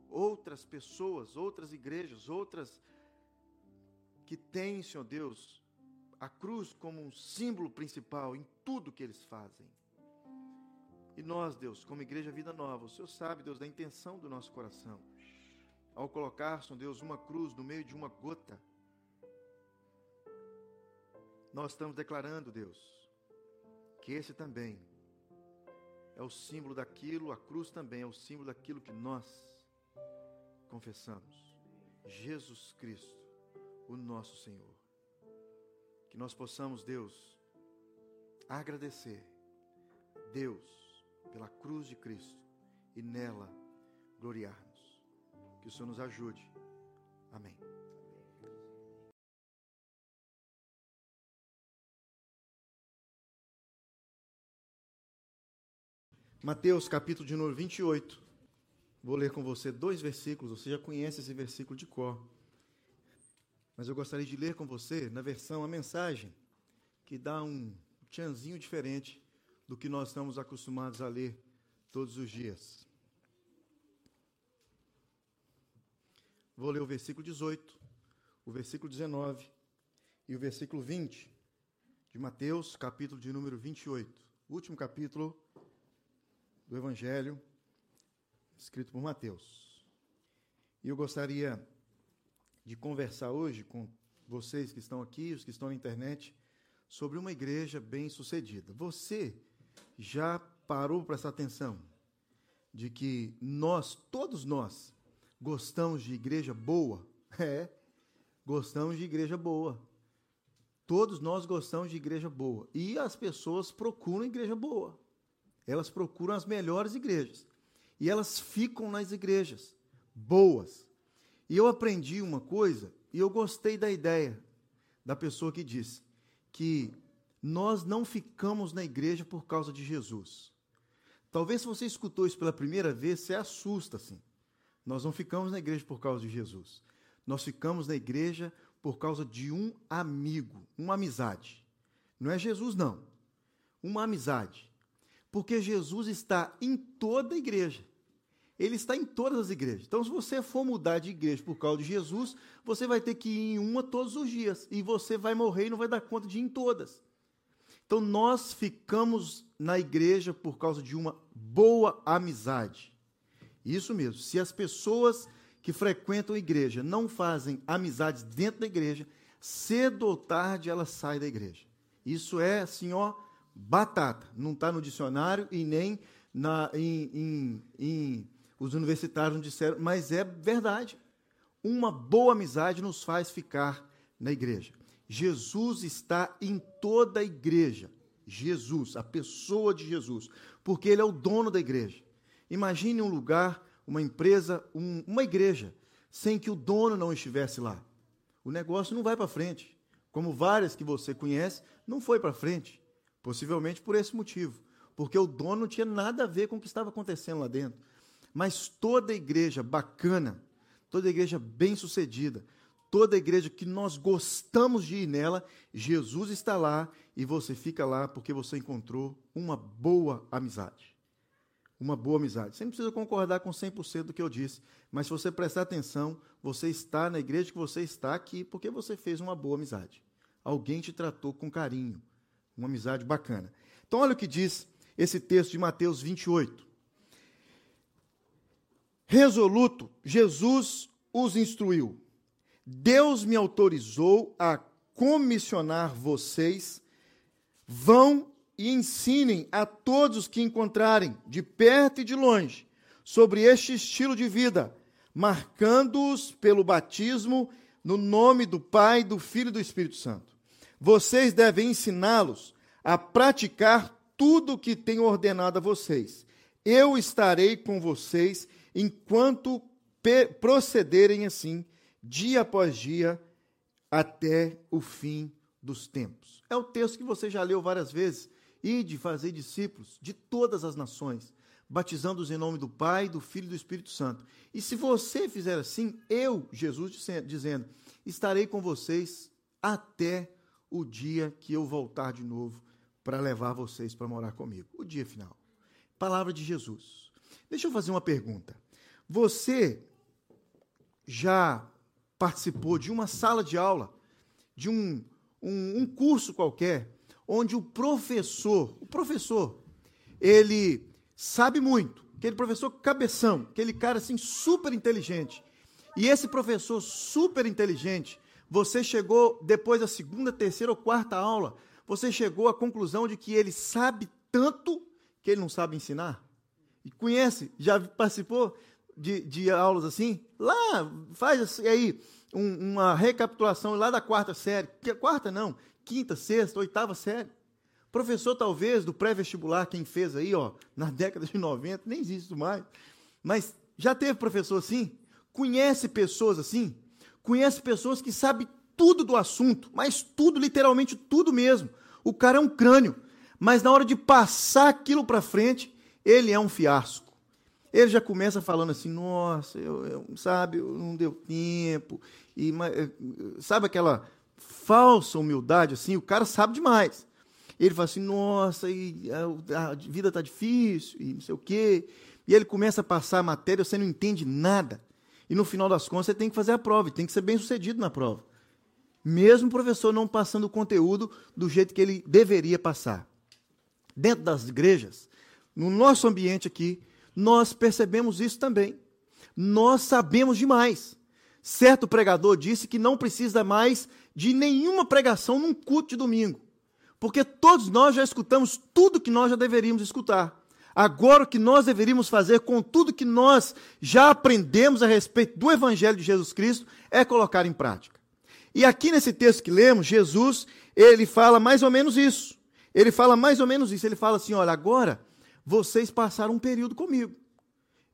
[0.08, 2.80] outras pessoas, outras igrejas, outras
[4.24, 5.62] que têm, Senhor Deus,
[6.20, 9.66] a cruz como um símbolo principal em tudo que eles fazem.
[11.16, 14.50] E nós, Deus, como Igreja Vida Nova, o Senhor sabe, Deus, da intenção do nosso
[14.52, 15.00] coração.
[15.94, 18.60] Ao colocar, Senhor Deus, uma cruz no meio de uma gota,
[21.52, 22.78] nós estamos declarando, Deus,
[24.02, 24.78] que esse também
[26.16, 29.46] é o símbolo daquilo, a cruz também é o símbolo daquilo que nós
[30.68, 31.56] confessamos.
[32.04, 33.16] Jesus Cristo,
[33.88, 34.74] o nosso Senhor.
[36.10, 37.38] Que nós possamos, Deus,
[38.48, 39.24] agradecer
[40.32, 42.42] Deus pela cruz de Cristo
[42.94, 43.48] e nela
[44.20, 44.73] gloriar-nos.
[45.64, 46.46] Que o Senhor nos ajude.
[47.32, 47.56] Amém.
[56.42, 58.22] Mateus capítulo de número 28.
[59.02, 62.22] Vou ler com você dois versículos, você já conhece esse versículo de cor.
[63.74, 66.30] Mas eu gostaria de ler com você na versão a mensagem,
[67.06, 67.74] que dá um
[68.10, 69.18] tchanzinho diferente
[69.66, 71.42] do que nós estamos acostumados a ler
[71.90, 72.86] todos os dias.
[76.56, 77.80] Vou ler o versículo 18,
[78.46, 79.44] o versículo 19
[80.28, 81.28] e o versículo 20
[82.12, 84.24] de Mateus, capítulo de número 28.
[84.48, 85.36] último capítulo
[86.68, 87.42] do Evangelho
[88.56, 89.84] escrito por Mateus.
[90.84, 91.60] E eu gostaria
[92.64, 93.88] de conversar hoje com
[94.28, 96.32] vocês que estão aqui, os que estão na internet,
[96.86, 98.72] sobre uma igreja bem-sucedida.
[98.74, 99.34] Você
[99.98, 100.38] já
[100.68, 101.82] parou para prestar atenção
[102.72, 104.93] de que nós, todos nós,
[105.44, 107.06] gostamos de igreja boa?
[107.36, 107.68] É,
[108.46, 109.76] gostamos de igreja boa.
[110.86, 112.68] Todos nós gostamos de igreja boa.
[112.72, 114.96] E as pessoas procuram igreja boa.
[115.66, 117.44] Elas procuram as melhores igrejas.
[117.98, 119.74] E elas ficam nas igrejas
[120.14, 120.86] boas.
[121.48, 124.40] E eu aprendi uma coisa, e eu gostei da ideia
[125.04, 126.04] da pessoa que disse
[126.52, 126.94] que
[127.42, 130.52] nós não ficamos na igreja por causa de Jesus.
[131.32, 134.22] Talvez se você escutou isso pela primeira vez, você assusta assim.
[134.84, 136.82] Nós não ficamos na igreja por causa de Jesus.
[137.26, 141.64] Nós ficamos na igreja por causa de um amigo, uma amizade.
[142.20, 143.02] Não é Jesus, não.
[143.82, 144.70] Uma amizade.
[145.30, 147.84] Porque Jesus está em toda a igreja.
[148.58, 149.86] Ele está em todas as igrejas.
[149.86, 153.28] Então, se você for mudar de igreja por causa de Jesus, você vai ter que
[153.28, 154.68] ir em uma todos os dias.
[154.70, 157.02] E você vai morrer e não vai dar conta de ir em todas.
[157.86, 162.93] Então, nós ficamos na igreja por causa de uma boa amizade.
[163.64, 164.20] Isso mesmo.
[164.20, 165.28] Se as pessoas
[165.62, 169.06] que frequentam a igreja não fazem amizades dentro da igreja,
[169.40, 171.64] cedo ou tarde elas saem da igreja.
[172.04, 173.14] Isso é assim, ó,
[173.54, 174.26] batata.
[174.36, 175.98] Não está no dicionário e nem
[176.32, 180.98] na, em, em, em, os universitários não disseram, mas é verdade.
[181.62, 183.88] Uma boa amizade nos faz ficar
[184.20, 184.72] na igreja.
[185.08, 187.90] Jesus está em toda a igreja.
[188.26, 190.28] Jesus, a pessoa de Jesus,
[190.62, 192.02] porque ele é o dono da igreja.
[192.50, 195.74] Imagine um lugar, uma empresa, um, uma igreja,
[196.10, 197.82] sem que o dono não estivesse lá.
[198.44, 199.76] O negócio não vai para frente.
[200.12, 202.80] Como várias que você conhece, não foi para frente.
[203.22, 204.60] Possivelmente por esse motivo.
[204.94, 207.78] Porque o dono não tinha nada a ver com o que estava acontecendo lá dentro.
[208.32, 210.42] Mas toda igreja bacana,
[210.90, 212.44] toda igreja bem-sucedida,
[212.90, 218.06] toda igreja que nós gostamos de ir nela, Jesus está lá e você fica lá
[218.06, 220.93] porque você encontrou uma boa amizade.
[221.84, 222.56] Uma boa amizade.
[222.56, 226.18] Você não precisa concordar com 100% do que eu disse, mas se você prestar atenção,
[226.42, 230.02] você está na igreja que você está aqui porque você fez uma boa amizade.
[230.42, 232.00] Alguém te tratou com carinho,
[232.56, 233.52] uma amizade bacana.
[233.86, 234.66] Então, olha o que diz
[234.96, 236.66] esse texto de Mateus 28.
[239.06, 242.00] Resoluto, Jesus os instruiu
[242.66, 244.58] Deus me autorizou a
[244.94, 246.82] comissionar vocês.
[247.66, 252.66] Vão e ensinem a todos os que encontrarem, de perto e de longe,
[253.02, 254.74] sobre este estilo de vida,
[255.14, 257.50] marcando-os pelo batismo
[257.82, 260.34] no nome do Pai, do Filho e do Espírito Santo.
[260.80, 266.26] Vocês devem ensiná-los a praticar tudo o que tenho ordenado a vocês.
[266.64, 269.62] Eu estarei com vocês enquanto
[270.40, 271.64] procederem assim
[272.02, 273.20] dia após dia,
[273.90, 276.42] até o fim dos tempos.
[276.50, 278.28] É o texto que você já leu várias vezes.
[278.64, 281.34] E de fazer discípulos de todas as nações,
[281.68, 284.24] batizando-os em nome do Pai, do Filho e do Espírito Santo.
[284.54, 287.68] E se você fizer assim, eu, Jesus dizendo,
[288.06, 290.34] estarei com vocês até
[290.70, 292.62] o dia que eu voltar de novo
[293.04, 294.66] para levar vocês para morar comigo.
[294.72, 295.36] O dia final.
[295.98, 297.10] Palavra de Jesus.
[297.50, 298.58] Deixa eu fazer uma pergunta.
[299.06, 299.84] Você
[301.06, 301.70] já
[302.18, 303.92] participou de uma sala de aula,
[304.56, 305.04] de um,
[305.42, 306.93] um, um curso qualquer,
[307.26, 309.58] onde o professor, o professor,
[310.20, 315.42] ele sabe muito, aquele professor cabeção, aquele cara assim super inteligente.
[315.96, 318.18] E esse professor super inteligente,
[318.50, 321.56] você chegou depois da segunda, terceira ou quarta aula,
[321.86, 324.82] você chegou à conclusão de que ele sabe tanto
[325.22, 326.22] que ele não sabe ensinar?
[326.84, 327.52] E conhece?
[327.58, 328.56] Já participou?
[328.96, 332.00] de, de aulas assim, lá, faz assim, aí
[332.32, 335.54] um, uma recapitulação lá da quarta série, que quarta não,
[335.84, 337.28] quinta, sexta, oitava série.
[337.92, 342.64] Professor, talvez, do pré-vestibular, quem fez aí, ó, na década de 90, nem existe mais.
[343.22, 344.92] Mas já teve professor assim?
[345.32, 346.74] Conhece pessoas assim?
[347.22, 351.68] Conhece pessoas que sabem tudo do assunto, mas tudo, literalmente tudo mesmo.
[352.02, 352.96] O cara é um crânio,
[353.38, 357.12] mas na hora de passar aquilo para frente, ele é um fiasco.
[357.72, 362.00] Ele já começa falando assim, nossa, eu, eu sabe, não deu tempo.
[362.36, 362.90] E, eh,
[363.40, 367.06] sabe aquela falsa humildade, assim, o cara sabe demais.
[367.58, 371.88] Ele fala assim, nossa, e a, a vida está difícil, e não sei o quê.
[372.26, 374.80] E ele começa a passar a matéria, você não entende nada.
[375.28, 377.38] E no final das contas, você tem que fazer a prova, tem que ser bem
[377.38, 378.24] sucedido na prova.
[379.04, 383.06] Mesmo o professor não passando o conteúdo do jeito que ele deveria passar.
[383.96, 385.08] Dentro das igrejas,
[385.54, 386.82] no nosso ambiente aqui,
[387.14, 388.78] nós percebemos isso também.
[389.36, 390.96] Nós sabemos demais.
[391.42, 396.40] Certo pregador disse que não precisa mais de nenhuma pregação num culto de domingo,
[397.00, 400.40] porque todos nós já escutamos tudo que nós já deveríamos escutar.
[400.74, 405.50] Agora, o que nós deveríamos fazer com tudo que nós já aprendemos a respeito do
[405.50, 408.00] Evangelho de Jesus Cristo é colocar em prática.
[408.52, 412.36] E aqui nesse texto que lemos, Jesus, ele fala mais ou menos isso.
[412.74, 413.86] Ele fala mais ou menos isso.
[413.86, 415.00] Ele fala assim: olha, agora
[415.46, 417.14] vocês passaram um período comigo.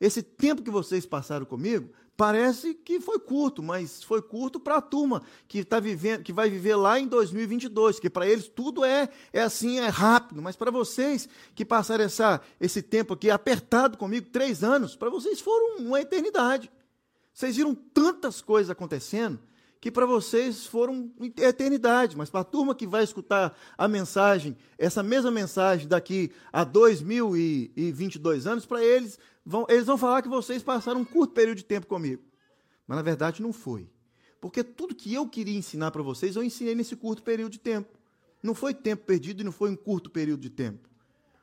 [0.00, 4.83] Esse tempo que vocês passaram comigo parece que foi curto, mas foi curto para a
[4.83, 9.09] turma que tá vivendo, que vai viver lá em 2022, que para eles tudo é
[9.32, 14.28] é assim, é rápido, mas para vocês que passaram essa, esse tempo aqui apertado comigo,
[14.30, 16.70] três anos, para vocês foram uma eternidade.
[17.32, 19.40] Vocês viram tantas coisas acontecendo
[19.80, 25.03] que para vocês foram eternidade, mas para a turma que vai escutar a mensagem, essa
[25.03, 29.18] mesma mensagem daqui a 2022 anos, para eles
[29.51, 32.22] vão, eles vão falar que vocês passaram um curto período de tempo comigo.
[32.86, 33.90] Mas na verdade não foi.
[34.40, 37.98] Porque tudo que eu queria ensinar para vocês, eu ensinei nesse curto período de tempo.
[38.42, 40.88] Não foi tempo perdido e não foi um curto período de tempo.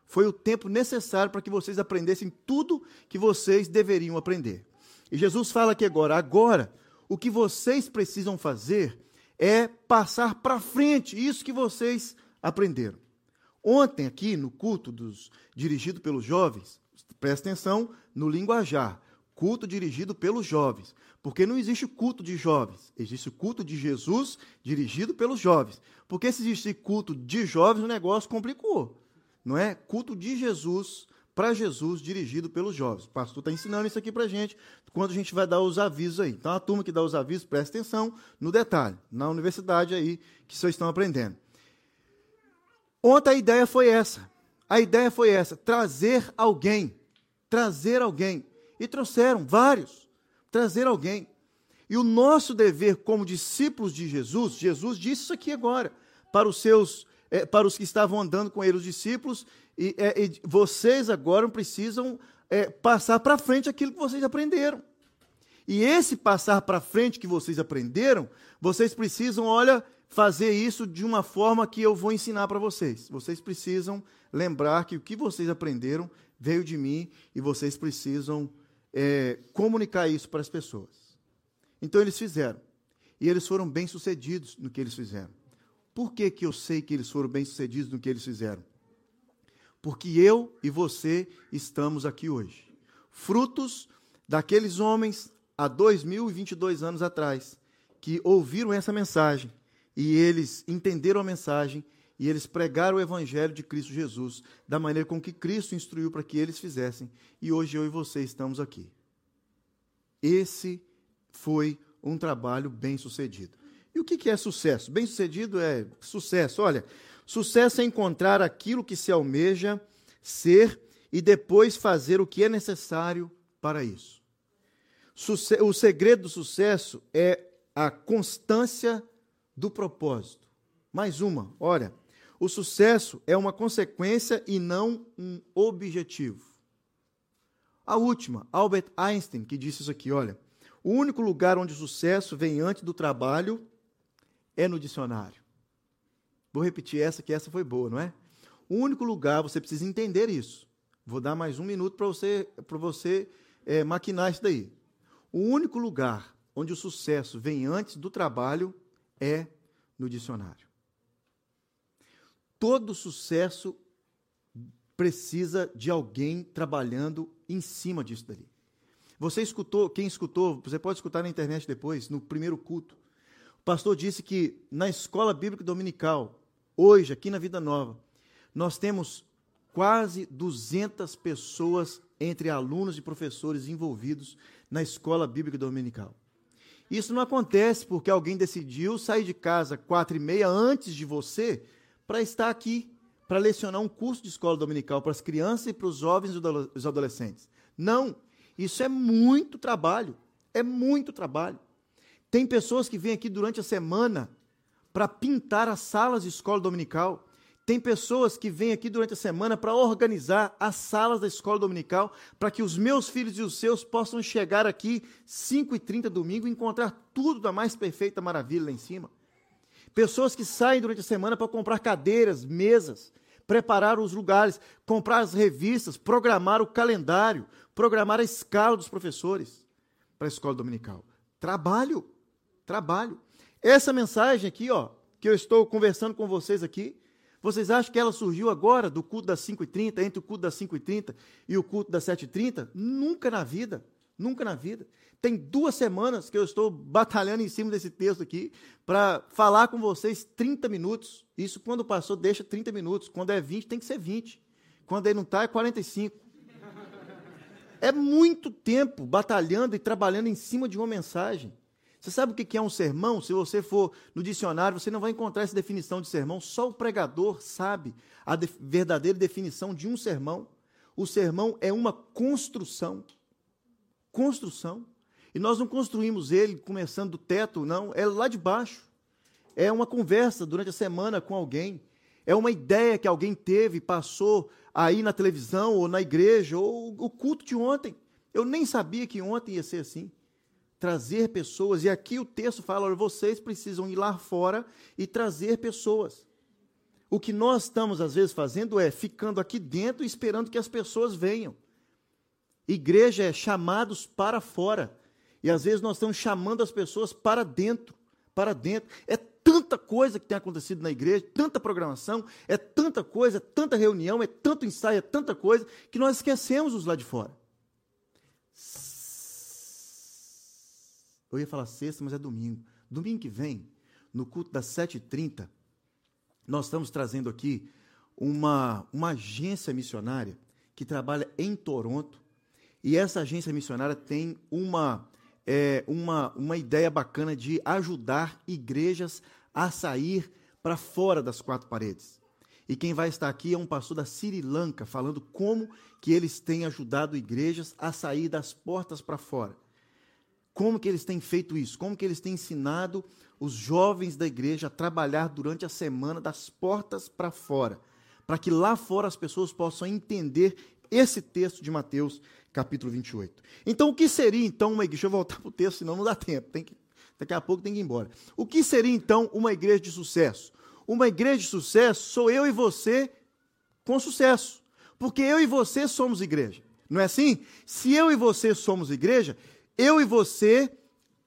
[0.07, 4.65] Foi o tempo necessário para que vocês aprendessem tudo que vocês deveriam aprender.
[5.11, 6.73] E Jesus fala aqui agora, agora
[7.09, 8.97] o que vocês precisam fazer
[9.37, 12.97] é passar para frente isso que vocês aprenderam.
[13.61, 16.79] Ontem, aqui no culto dos, dirigido pelos jovens,
[17.19, 19.01] presta atenção no linguajar.
[19.35, 20.95] Culto dirigido pelos jovens.
[21.21, 25.81] Porque não existe culto de jovens, existe o culto de Jesus dirigido pelos jovens.
[26.07, 29.03] Porque se existe culto de jovens, o negócio complicou.
[29.43, 29.75] Não é?
[29.75, 31.05] Culto de Jesus,
[31.35, 33.05] para Jesus, dirigido pelos jovens.
[33.05, 34.55] O pastor está ensinando isso aqui para a gente,
[34.93, 36.31] quando a gente vai dar os avisos aí.
[36.31, 40.57] Então, a turma que dá os avisos, presta atenção no detalhe, na universidade aí que
[40.57, 41.35] vocês estão aprendendo.
[43.03, 44.29] Ontem a ideia foi essa.
[44.69, 46.95] A ideia foi essa: trazer alguém.
[47.49, 48.45] Trazer alguém.
[48.79, 50.07] E trouxeram vários.
[50.51, 51.27] Trazer alguém.
[51.89, 55.91] E o nosso dever como discípulos de Jesus, Jesus disse isso aqui agora,
[56.33, 59.45] para os seus, é, para os que estavam andando com ele, os discípulos,
[59.77, 64.81] e, é, e vocês agora precisam é, passar para frente aquilo que vocês aprenderam.
[65.65, 71.21] E esse passar para frente que vocês aprenderam, vocês precisam, olha, fazer isso de uma
[71.21, 73.09] forma que eu vou ensinar para vocês.
[73.09, 78.49] Vocês precisam lembrar que o que vocês aprenderam veio de mim e vocês precisam
[78.93, 81.17] é, comunicar isso para as pessoas.
[81.81, 82.59] Então eles fizeram.
[83.19, 85.29] E eles foram bem-sucedidos no que eles fizeram.
[85.93, 88.63] Por que, que eu sei que eles foram bem-sucedidos no que eles fizeram?
[89.81, 92.63] Porque eu e você estamos aqui hoje.
[93.09, 93.89] Frutos
[94.27, 97.57] daqueles homens há 2022 anos atrás
[97.99, 99.51] que ouviram essa mensagem
[99.97, 101.83] e eles entenderam a mensagem
[102.19, 106.21] e eles pregaram o evangelho de Cristo Jesus da maneira com que Cristo instruiu para
[106.21, 107.09] que eles fizessem.
[107.41, 108.91] E hoje eu e você estamos aqui.
[110.21, 110.79] Esse
[111.31, 113.57] foi um trabalho bem sucedido.
[113.93, 114.91] E o que é sucesso?
[114.91, 116.61] Bem sucedido é sucesso.
[116.61, 116.85] Olha,
[117.25, 119.81] sucesso é encontrar aquilo que se almeja
[120.21, 120.79] ser
[121.11, 124.21] e depois fazer o que é necessário para isso.
[125.59, 127.43] O segredo do sucesso é
[127.73, 129.03] a constância
[129.57, 130.47] do propósito.
[130.93, 131.91] Mais uma, olha,
[132.39, 136.45] o sucesso é uma consequência e não um objetivo.
[137.85, 140.37] A última, Albert Einstein, que disse isso aqui, olha,
[140.83, 143.65] o único lugar onde o sucesso vem antes do trabalho
[144.55, 145.41] é no dicionário.
[146.53, 148.13] Vou repetir essa, que essa foi boa, não é?
[148.69, 150.67] O único lugar, você precisa entender isso.
[151.05, 153.29] Vou dar mais um minuto para você, para você
[153.65, 154.71] é, maquinar isso daí.
[155.31, 158.73] O único lugar onde o sucesso vem antes do trabalho
[159.19, 159.47] é
[159.97, 160.67] no dicionário.
[162.59, 163.75] Todo sucesso
[164.95, 168.47] precisa de alguém trabalhando em cima disso daí.
[169.19, 172.95] Você escutou, quem escutou, você pode escutar na internet depois, no primeiro culto.
[173.59, 176.39] O pastor disse que na escola bíblica dominical,
[176.75, 177.99] hoje, aqui na Vida Nova,
[178.53, 179.23] nós temos
[179.73, 184.37] quase 200 pessoas entre alunos e professores envolvidos
[184.69, 186.15] na escola bíblica dominical.
[186.89, 191.63] Isso não acontece porque alguém decidiu sair de casa quatro e meia antes de você
[192.05, 192.89] para estar aqui,
[193.27, 196.39] para lecionar um curso de escola dominical para as crianças e para os jovens e
[196.77, 197.49] os adolescentes.
[197.77, 198.15] Não,
[198.57, 200.15] isso é muito trabalho,
[200.53, 201.59] é muito trabalho.
[202.31, 204.29] Tem pessoas que vêm aqui durante a semana
[204.93, 207.26] para pintar as salas de escola dominical,
[207.67, 212.13] tem pessoas que vêm aqui durante a semana para organizar as salas da escola dominical,
[212.39, 216.97] para que os meus filhos e os seus possam chegar aqui 5h30 domingo e encontrar
[217.13, 219.11] tudo da mais perfeita maravilha lá em cima.
[219.93, 223.11] Pessoas que saem durante a semana para comprar cadeiras, mesas,
[223.45, 227.45] preparar os lugares, comprar as revistas, programar o calendário,
[227.75, 229.65] programar a escala dos professores
[230.17, 231.03] para a escola dominical.
[231.37, 232.09] Trabalho,
[232.65, 233.19] trabalho.
[233.61, 236.97] Essa mensagem aqui, ó, que eu estou conversando com vocês aqui,
[237.47, 241.15] vocês acham que ela surgiu agora, do culto das 5h30, entre o culto das 5h30
[241.47, 242.67] e o culto das 7h30?
[242.73, 243.85] Nunca na vida.
[244.17, 244.85] Nunca na vida.
[245.21, 248.51] Tem duas semanas que eu estou batalhando em cima desse texto aqui
[248.85, 251.25] para falar com vocês 30 minutos.
[251.37, 253.07] Isso quando passou, deixa 30 minutos.
[253.07, 254.41] Quando é 20, tem que ser 20.
[254.85, 256.17] Quando ele não está, é 45.
[257.79, 261.53] É muito tempo batalhando e trabalhando em cima de uma mensagem.
[261.99, 263.21] Você sabe o que é um sermão?
[263.21, 266.39] Se você for no dicionário, você não vai encontrar essa definição de sermão.
[266.39, 267.93] Só o pregador sabe
[268.25, 270.47] a de verdadeira definição de um sermão.
[270.95, 273.03] O sermão é uma construção.
[274.11, 274.85] Construção.
[275.33, 277.91] E nós não construímos ele começando do teto, não.
[277.93, 278.83] É lá de baixo.
[279.55, 281.81] É uma conversa durante a semana com alguém.
[282.25, 287.09] É uma ideia que alguém teve, passou aí na televisão ou na igreja, ou o
[287.09, 287.95] culto de ontem.
[288.33, 290.11] Eu nem sabia que ontem ia ser assim
[290.79, 294.65] trazer pessoas, e aqui o texto fala: olha, vocês precisam ir lá fora
[294.97, 296.25] e trazer pessoas.
[297.09, 301.15] O que nós estamos, às vezes, fazendo é ficando aqui dentro esperando que as pessoas
[301.15, 301.55] venham.
[302.67, 304.97] Igreja é chamados para fora.
[305.41, 307.95] E às vezes nós estamos chamando as pessoas para dentro.
[308.35, 308.89] Para dentro.
[309.07, 313.77] É tanta coisa que tem acontecido na igreja, tanta programação, é tanta coisa, é tanta
[313.77, 317.31] reunião, é tanto ensaio, é tanta coisa, que nós esquecemos os lá de fora.
[321.31, 322.63] Eu ia falar sexta, mas é domingo.
[322.89, 323.67] Domingo que vem,
[324.13, 325.47] no culto das 7h30,
[326.47, 327.69] nós estamos trazendo aqui
[328.15, 330.37] uma, uma agência missionária
[330.75, 332.19] que trabalha em Toronto.
[332.83, 335.09] E essa agência missionária tem uma,
[335.45, 339.21] é, uma, uma ideia bacana de ajudar igrejas
[339.53, 340.31] a sair
[340.63, 342.21] para fora das quatro paredes.
[342.69, 345.69] E quem vai estar aqui é um pastor da Sri Lanka, falando como
[346.01, 349.55] que eles têm ajudado igrejas a sair das portas para fora.
[350.57, 351.77] Como que eles têm feito isso?
[351.77, 353.05] Como que eles têm ensinado
[353.39, 357.79] os jovens da igreja a trabalhar durante a semana das portas para fora,
[358.25, 360.57] para que lá fora as pessoas possam entender
[360.89, 362.19] esse texto de Mateus,
[362.51, 363.39] capítulo 28.
[363.67, 365.01] Então, o que seria então uma igreja?
[365.01, 366.49] Deixa eu voltar para o texto, senão não dá tempo.
[366.49, 366.75] Tem que,
[367.19, 368.09] daqui a pouco tem que ir embora.
[368.35, 370.51] O que seria então uma igreja de sucesso?
[370.87, 373.11] Uma igreja de sucesso sou eu e você
[373.85, 374.63] com sucesso.
[374.97, 376.63] Porque eu e você somos igreja.
[376.89, 377.45] Não é assim?
[377.63, 379.37] Se eu e você somos igreja,
[379.77, 380.71] eu e você,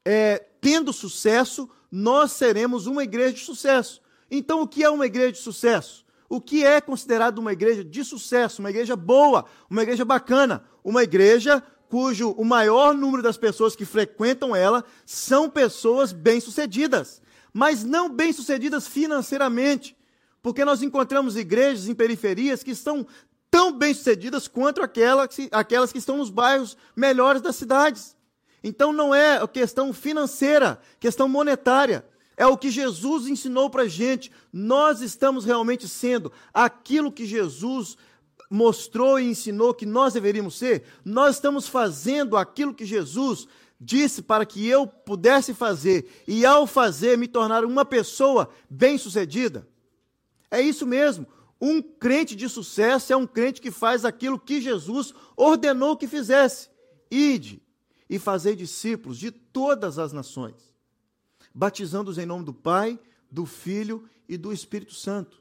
[0.04, 4.00] é, tendo sucesso, nós seremos uma igreja de sucesso.
[4.30, 6.04] Então, o que é uma igreja de sucesso?
[6.28, 11.02] O que é considerado uma igreja de sucesso, uma igreja boa, uma igreja bacana, uma
[11.02, 17.20] igreja cujo o maior número das pessoas que frequentam ela são pessoas bem-sucedidas,
[17.52, 19.96] mas não bem-sucedidas financeiramente,
[20.40, 23.04] porque nós encontramos igrejas em periferias que estão
[23.50, 28.16] tão bem-sucedidas quanto aquelas, aquelas que estão nos bairros melhores das cidades.
[28.62, 32.04] Então não é questão financeira, questão monetária.
[32.36, 34.30] É o que Jesus ensinou para a gente.
[34.52, 37.96] Nós estamos realmente sendo aquilo que Jesus
[38.50, 40.84] mostrou e ensinou que nós deveríamos ser.
[41.04, 43.46] Nós estamos fazendo aquilo que Jesus
[43.80, 49.66] disse para que eu pudesse fazer e, ao fazer, me tornar uma pessoa bem-sucedida.
[50.50, 51.26] É isso mesmo.
[51.60, 56.68] Um crente de sucesso é um crente que faz aquilo que Jesus ordenou que fizesse.
[57.10, 57.62] Ide
[58.10, 60.74] e fazei discípulos de todas as nações,
[61.54, 62.98] batizando-os em nome do Pai,
[63.30, 65.40] do Filho e do Espírito Santo.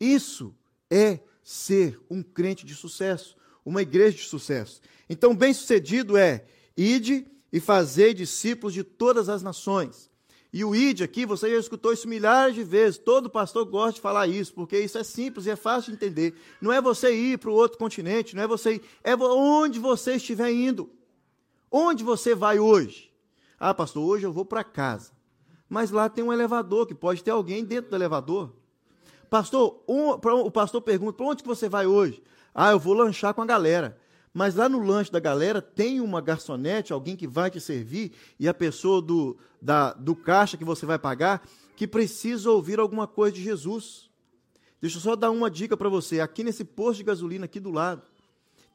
[0.00, 0.52] Isso
[0.90, 4.80] é ser um crente de sucesso, uma igreja de sucesso.
[5.08, 6.44] Então, bem-sucedido é
[6.76, 10.10] ide e fazei discípulos de todas as nações.
[10.52, 12.98] E o id aqui, você já escutou isso milhares de vezes.
[12.98, 16.34] Todo pastor gosta de falar isso, porque isso é simples e é fácil de entender.
[16.60, 20.14] Não é você ir para o outro continente, não é você ir, é onde você
[20.14, 20.90] estiver indo.
[21.70, 23.12] Onde você vai hoje?
[23.58, 25.12] Ah, pastor, hoje eu vou para casa.
[25.68, 28.52] Mas lá tem um elevador, que pode ter alguém dentro do elevador.
[29.28, 32.22] Pastor, um, o pastor pergunta: para onde que você vai hoje?
[32.54, 33.98] Ah, eu vou lanchar com a galera.
[34.32, 38.46] Mas lá no lanche da galera tem uma garçonete, alguém que vai te servir, e
[38.46, 41.42] a pessoa do, da, do caixa que você vai pagar,
[41.74, 44.10] que precisa ouvir alguma coisa de Jesus.
[44.78, 46.20] Deixa eu só dar uma dica para você.
[46.20, 48.02] Aqui nesse posto de gasolina, aqui do lado,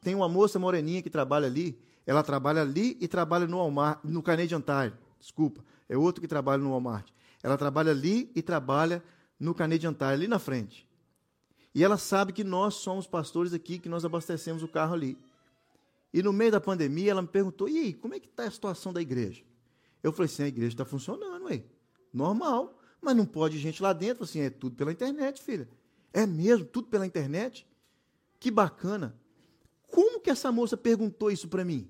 [0.02, 1.78] tem uma moça moreninha que trabalha ali.
[2.06, 4.94] Ela trabalha ali e trabalha no Walmart, no Canadian Tire.
[5.20, 7.08] Desculpa, é outro que trabalha no Walmart.
[7.42, 9.02] Ela trabalha ali e trabalha
[9.38, 10.88] no Canadian Tire, ali na frente.
[11.74, 15.16] E ela sabe que nós somos pastores aqui, que nós abastecemos o carro ali.
[16.12, 18.50] E no meio da pandemia, ela me perguntou: e aí, como é que está a
[18.50, 19.42] situação da igreja?
[20.02, 21.64] Eu falei assim: a igreja está funcionando, ué.
[22.12, 22.78] Normal.
[23.00, 24.24] Mas não pode gente lá dentro.
[24.24, 25.68] Assim, é tudo pela internet, filha.
[26.12, 27.66] É mesmo, tudo pela internet?
[28.38, 29.16] Que bacana.
[29.88, 31.88] Como que essa moça perguntou isso para mim?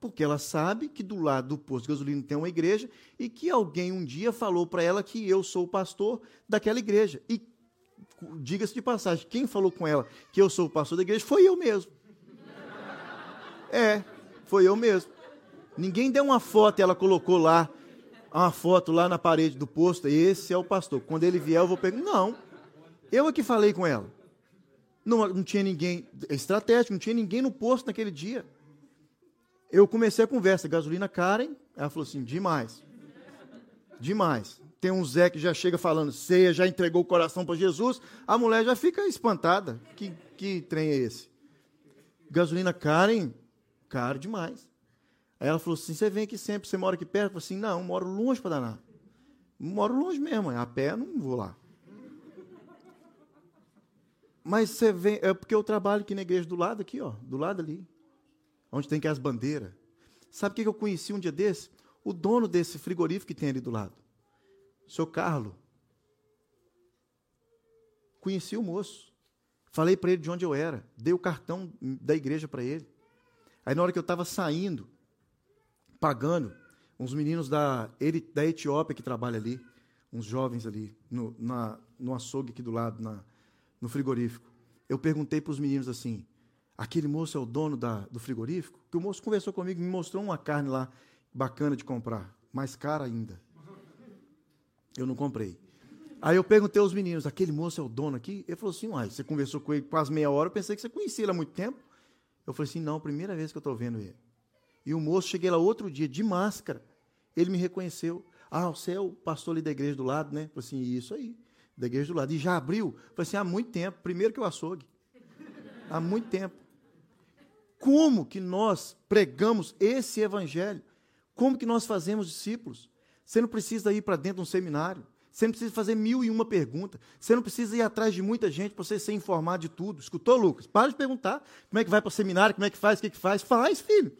[0.00, 2.88] Porque ela sabe que do lado do posto de gasolina tem uma igreja
[3.18, 7.22] e que alguém um dia falou para ela que eu sou o pastor daquela igreja.
[7.28, 7.40] E
[8.40, 11.46] diga-se de passagem, quem falou com ela que eu sou o pastor da igreja foi
[11.46, 11.90] eu mesmo.
[13.72, 14.02] É,
[14.44, 15.10] foi eu mesmo.
[15.76, 17.68] Ninguém deu uma foto e ela colocou lá,
[18.32, 21.00] uma foto lá na parede do posto, esse é o pastor.
[21.00, 21.96] Quando ele vier, eu vou pegar.
[21.96, 22.36] Não,
[23.10, 24.10] eu é que falei com ela.
[25.04, 28.44] Não, não tinha ninguém, estratégico, não tinha ninguém no posto naquele dia.
[29.70, 32.82] Eu comecei a conversa, gasolina Karen, ela falou assim, demais,
[34.00, 34.60] demais.
[34.80, 38.38] Tem um Zé que já chega falando, ceia, já entregou o coração para Jesus, a
[38.38, 39.80] mulher já fica espantada.
[39.96, 41.28] Que, que trem é esse?
[42.30, 43.32] Gasolina Karen,
[43.88, 44.68] caro demais.
[45.40, 47.26] Aí ela falou assim, você vem aqui sempre, você mora aqui perto?
[47.26, 48.78] Eu falei assim, não, moro longe para danar.
[49.58, 51.56] Moro longe mesmo, a pé não vou lá.
[54.44, 57.36] Mas você vem, é porque eu trabalho aqui na igreja do lado, aqui, ó, do
[57.36, 57.84] lado ali,
[58.76, 59.72] onde tem que as bandeiras.
[60.30, 61.70] Sabe o que eu conheci um dia desse?
[62.04, 63.94] O dono desse frigorífico que tem ali do lado,
[64.86, 65.54] o seu Carlos.
[68.20, 69.12] Conheci o moço.
[69.72, 70.86] Falei para ele de onde eu era.
[70.96, 72.86] Dei o cartão da igreja para ele.
[73.64, 74.88] Aí na hora que eu estava saindo,
[75.98, 76.54] pagando,
[76.98, 77.90] uns meninos da,
[78.34, 79.60] da Etiópia que trabalham ali,
[80.12, 83.24] uns jovens ali, no, na, no açougue aqui do lado, na,
[83.80, 84.50] no frigorífico.
[84.88, 86.26] Eu perguntei para os meninos assim:
[86.76, 88.78] aquele moço é o dono da, do frigorífico?
[88.90, 90.90] Que o moço conversou comigo, me mostrou uma carne lá
[91.32, 93.40] bacana de comprar, mais cara ainda.
[94.96, 95.58] Eu não comprei.
[96.20, 98.44] Aí eu perguntei aos meninos: aquele moço é o dono aqui?
[98.48, 100.88] Ele falou assim: uai, você conversou com ele quase meia hora, eu pensei que você
[100.88, 101.78] conhecia ele há muito tempo.
[102.46, 104.16] Eu falei assim: não, primeira vez que eu estou vendo ele.
[104.84, 106.82] E o moço, cheguei lá outro dia, de máscara,
[107.36, 108.24] ele me reconheceu.
[108.50, 110.44] Ah, você é o pastor ali da igreja do lado, né?
[110.44, 111.36] Eu falei assim: isso aí
[111.76, 112.32] da igreja do lado.
[112.32, 112.96] E já abriu.
[113.14, 113.98] Falei assim, há muito tempo.
[114.02, 114.86] Primeiro que o açougue.
[115.90, 116.54] Há muito tempo.
[117.78, 120.82] Como que nós pregamos esse evangelho?
[121.34, 122.90] Como que nós fazemos discípulos?
[123.24, 125.06] Você não precisa ir para dentro de um seminário.
[125.30, 126.98] Você não precisa fazer mil e uma pergunta.
[127.20, 130.00] Você não precisa ir atrás de muita gente para você ser informado de tudo.
[130.00, 130.66] Escutou, Lucas?
[130.66, 133.02] Para de perguntar como é que vai para o seminário, como é que faz, o
[133.02, 133.42] que, que faz.
[133.42, 134.16] Faz, filho.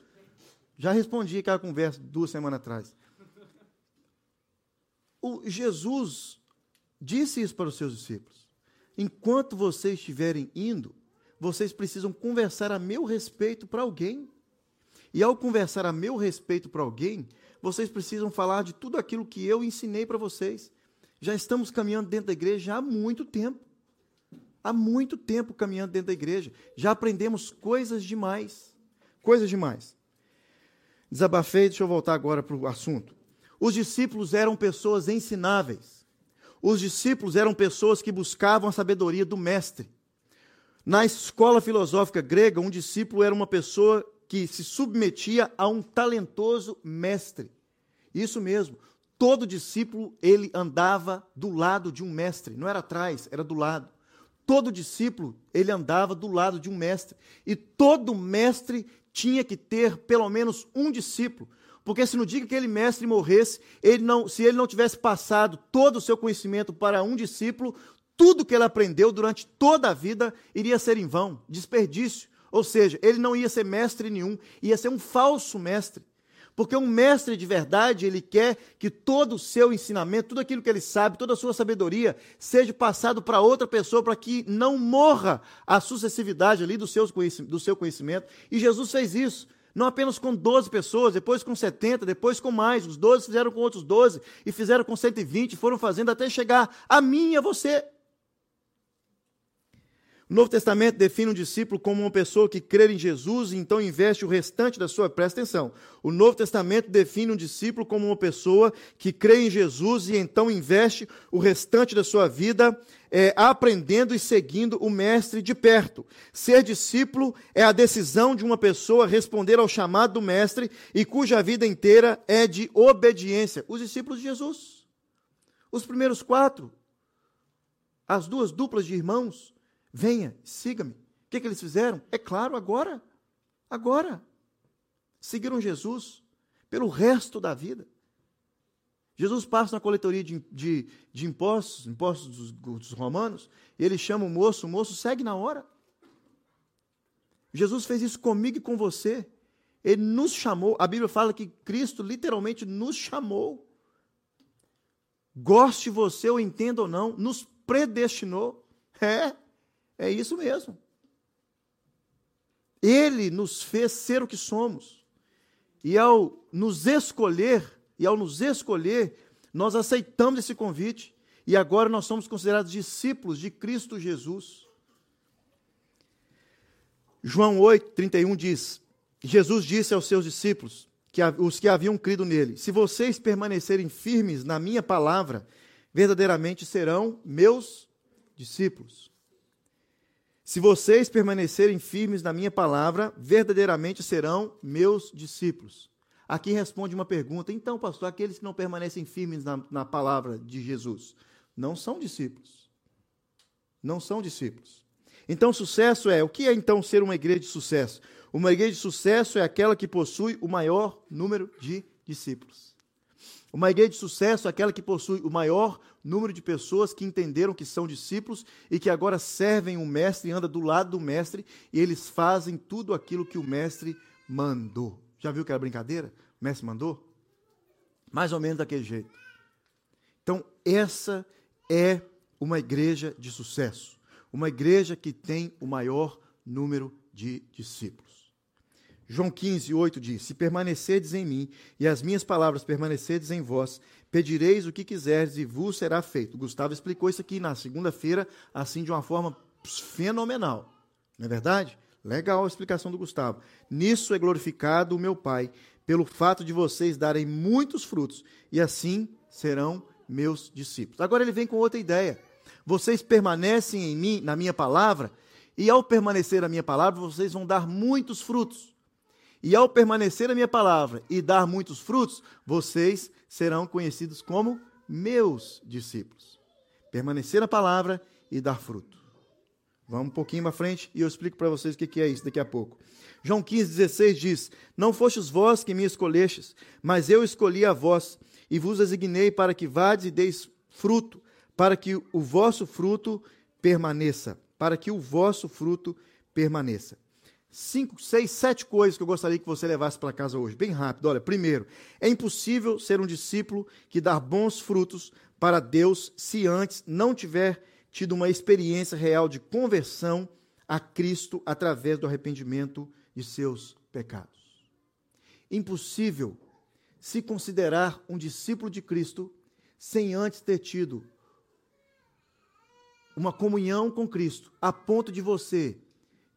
[0.76, 2.94] Já respondi aquela conversa duas semanas atrás.
[5.22, 6.38] O Jesus
[7.00, 8.46] disse isso para os seus discípulos.
[8.98, 10.94] Enquanto vocês estiverem indo,
[11.38, 14.28] vocês precisam conversar a meu respeito para alguém.
[15.12, 17.28] E ao conversar a meu respeito para alguém,
[17.62, 20.70] vocês precisam falar de tudo aquilo que eu ensinei para vocês.
[21.20, 23.60] Já estamos caminhando dentro da igreja há muito tempo.
[24.62, 26.52] Há muito tempo caminhando dentro da igreja.
[26.76, 28.74] Já aprendemos coisas demais.
[29.22, 29.96] Coisas demais.
[31.10, 33.14] Desabafei, deixa eu voltar agora para o assunto.
[33.58, 36.04] Os discípulos eram pessoas ensináveis.
[36.60, 39.88] Os discípulos eram pessoas que buscavam a sabedoria do mestre.
[40.86, 46.78] Na escola filosófica grega, um discípulo era uma pessoa que se submetia a um talentoso
[46.84, 47.50] mestre.
[48.14, 48.78] Isso mesmo.
[49.18, 53.88] Todo discípulo ele andava do lado de um mestre, não era atrás, era do lado.
[54.46, 59.96] Todo discípulo ele andava do lado de um mestre e todo mestre tinha que ter
[59.96, 61.48] pelo menos um discípulo,
[61.86, 65.56] porque se no dia que aquele mestre morresse, ele não, se ele não tivesse passado
[65.70, 67.74] todo o seu conhecimento para um discípulo,
[68.16, 72.28] tudo que ele aprendeu durante toda a vida iria ser em vão, desperdício.
[72.50, 76.02] Ou seja, ele não ia ser mestre nenhum, ia ser um falso mestre.
[76.54, 80.70] Porque um mestre de verdade, ele quer que todo o seu ensinamento, tudo aquilo que
[80.70, 85.42] ele sabe, toda a sua sabedoria, seja passado para outra pessoa, para que não morra
[85.66, 88.26] a sucessividade ali do seu, do seu conhecimento.
[88.50, 92.86] E Jesus fez isso não apenas com 12 pessoas, depois com 70, depois com mais.
[92.86, 97.02] Os 12 fizeram com outros 12 e fizeram com 120, foram fazendo até chegar a
[97.02, 97.84] mim e a você.
[100.28, 103.80] O Novo Testamento define um discípulo como uma pessoa que crê em Jesus e então
[103.80, 105.08] investe o restante da sua.
[105.08, 105.72] Presta atenção.
[106.02, 110.50] O Novo Testamento define um discípulo como uma pessoa que crê em Jesus e então
[110.50, 112.76] investe o restante da sua vida
[113.08, 116.04] é, aprendendo e seguindo o Mestre de perto.
[116.32, 121.40] Ser discípulo é a decisão de uma pessoa responder ao chamado do Mestre e cuja
[121.40, 123.64] vida inteira é de obediência.
[123.68, 124.88] Os discípulos de Jesus.
[125.70, 126.72] Os primeiros quatro.
[128.08, 129.55] As duas duplas de irmãos
[129.98, 130.90] Venha, siga-me.
[130.90, 130.96] O
[131.30, 132.02] que, que eles fizeram?
[132.12, 133.02] É claro, agora.
[133.70, 134.22] Agora.
[135.18, 136.22] Seguiram Jesus
[136.68, 137.88] pelo resto da vida.
[139.16, 144.26] Jesus passa na coletoria de, de, de impostos, impostos dos, dos, romanos, e ele chama
[144.26, 145.66] o moço, o moço segue na hora.
[147.54, 149.26] Jesus fez isso comigo e com você.
[149.82, 153.66] Ele nos chamou, a Bíblia fala que Cristo literalmente nos chamou.
[155.34, 158.62] Goste você ou entenda ou não, nos predestinou.
[159.00, 159.34] É.
[159.98, 160.76] É isso mesmo.
[162.82, 165.04] Ele nos fez ser o que somos.
[165.82, 169.16] E ao nos escolher, e ao nos escolher,
[169.52, 171.14] nós aceitamos esse convite.
[171.46, 174.66] E agora nós somos considerados discípulos de Cristo Jesus.
[177.22, 178.80] João 8, 31 diz:
[179.22, 184.44] Jesus disse aos seus discípulos, que, os que haviam crido nele: Se vocês permanecerem firmes
[184.44, 185.46] na minha palavra,
[185.92, 187.88] verdadeiramente serão meus
[188.36, 189.10] discípulos.
[190.46, 195.90] Se vocês permanecerem firmes na minha palavra, verdadeiramente serão meus discípulos.
[196.28, 197.52] Aqui responde uma pergunta.
[197.52, 201.16] Então, pastor, aqueles que não permanecem firmes na, na palavra de Jesus
[201.56, 202.70] não são discípulos.
[203.82, 204.84] Não são discípulos.
[205.28, 206.22] Então, sucesso é.
[206.22, 208.00] O que é então ser uma igreja de sucesso?
[208.32, 212.75] Uma igreja de sucesso é aquela que possui o maior número de discípulos.
[213.56, 217.54] Uma igreja de sucesso é aquela que possui o maior número de pessoas que entenderam
[217.54, 221.42] que são discípulos e que agora servem o mestre, anda do lado do mestre
[221.72, 223.96] e eles fazem tudo aquilo que o mestre
[224.28, 225.02] mandou.
[225.18, 226.12] Já viu que era brincadeira?
[226.38, 227.10] O mestre mandou?
[228.12, 229.10] Mais ou menos daquele jeito.
[230.22, 231.24] Então, essa
[231.70, 232.02] é
[232.38, 233.98] uma igreja de sucesso.
[234.30, 238.05] Uma igreja que tem o maior número de discípulos.
[239.08, 241.48] João 15, 8 diz: Se permanecerdes em mim
[241.78, 243.80] e as minhas palavras permanecerdes em vós,
[244.10, 246.38] pedireis o que quiserdes e vos será feito.
[246.38, 250.72] Gustavo explicou isso aqui na segunda-feira, assim de uma forma fenomenal.
[251.18, 251.78] Não é verdade?
[252.04, 253.40] Legal a explicação do Gustavo.
[253.70, 255.50] Nisso é glorificado o meu Pai,
[255.84, 261.00] pelo fato de vocês darem muitos frutos, e assim serão meus discípulos.
[261.00, 262.20] Agora ele vem com outra ideia.
[262.64, 265.10] Vocês permanecem em mim, na minha palavra,
[265.56, 268.75] e ao permanecer na minha palavra, vocês vão dar muitos frutos.
[269.46, 275.62] E ao permanecer na minha palavra e dar muitos frutos, vocês serão conhecidos como meus
[275.64, 276.40] discípulos.
[276.90, 278.98] Permanecer na palavra e dar fruto.
[279.88, 282.40] Vamos um pouquinho para frente e eu explico para vocês o que é isso daqui
[282.40, 282.76] a pouco.
[283.22, 288.18] João 15, 16 diz: Não fostes vós que me escolhestes, mas eu escolhi a vós,
[288.50, 291.22] e vos designei para que vades e deis fruto,
[291.56, 293.22] para que o vosso fruto
[293.62, 294.36] permaneça.
[294.58, 295.96] Para que o vosso fruto
[296.34, 296.98] permaneça
[297.56, 301.06] cinco, seis, sete coisas que eu gostaria que você levasse para casa hoje, bem rápido.
[301.06, 301.66] Olha, primeiro,
[301.98, 307.64] é impossível ser um discípulo que dá bons frutos para Deus se antes não tiver
[307.90, 310.28] tido uma experiência real de conversão
[310.68, 314.68] a Cristo através do arrependimento de seus pecados.
[315.50, 316.36] Impossível
[317.00, 319.32] se considerar um discípulo de Cristo
[319.78, 321.06] sem antes ter tido
[323.16, 325.80] uma comunhão com Cristo, a ponto de você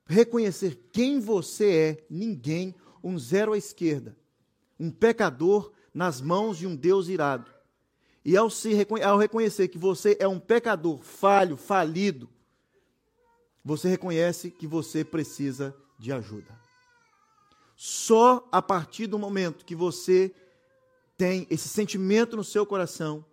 [0.10, 4.18] reconhecer quem você é, ninguém, um zero à esquerda,
[4.80, 7.52] um pecador nas mãos de um Deus irado.
[8.26, 12.28] E ao, se, ao reconhecer que você é um pecador falho, falido,
[13.64, 16.60] você reconhece que você precisa de ajuda.
[17.76, 20.34] Só a partir do momento que você
[21.16, 23.24] tem esse sentimento no seu coração,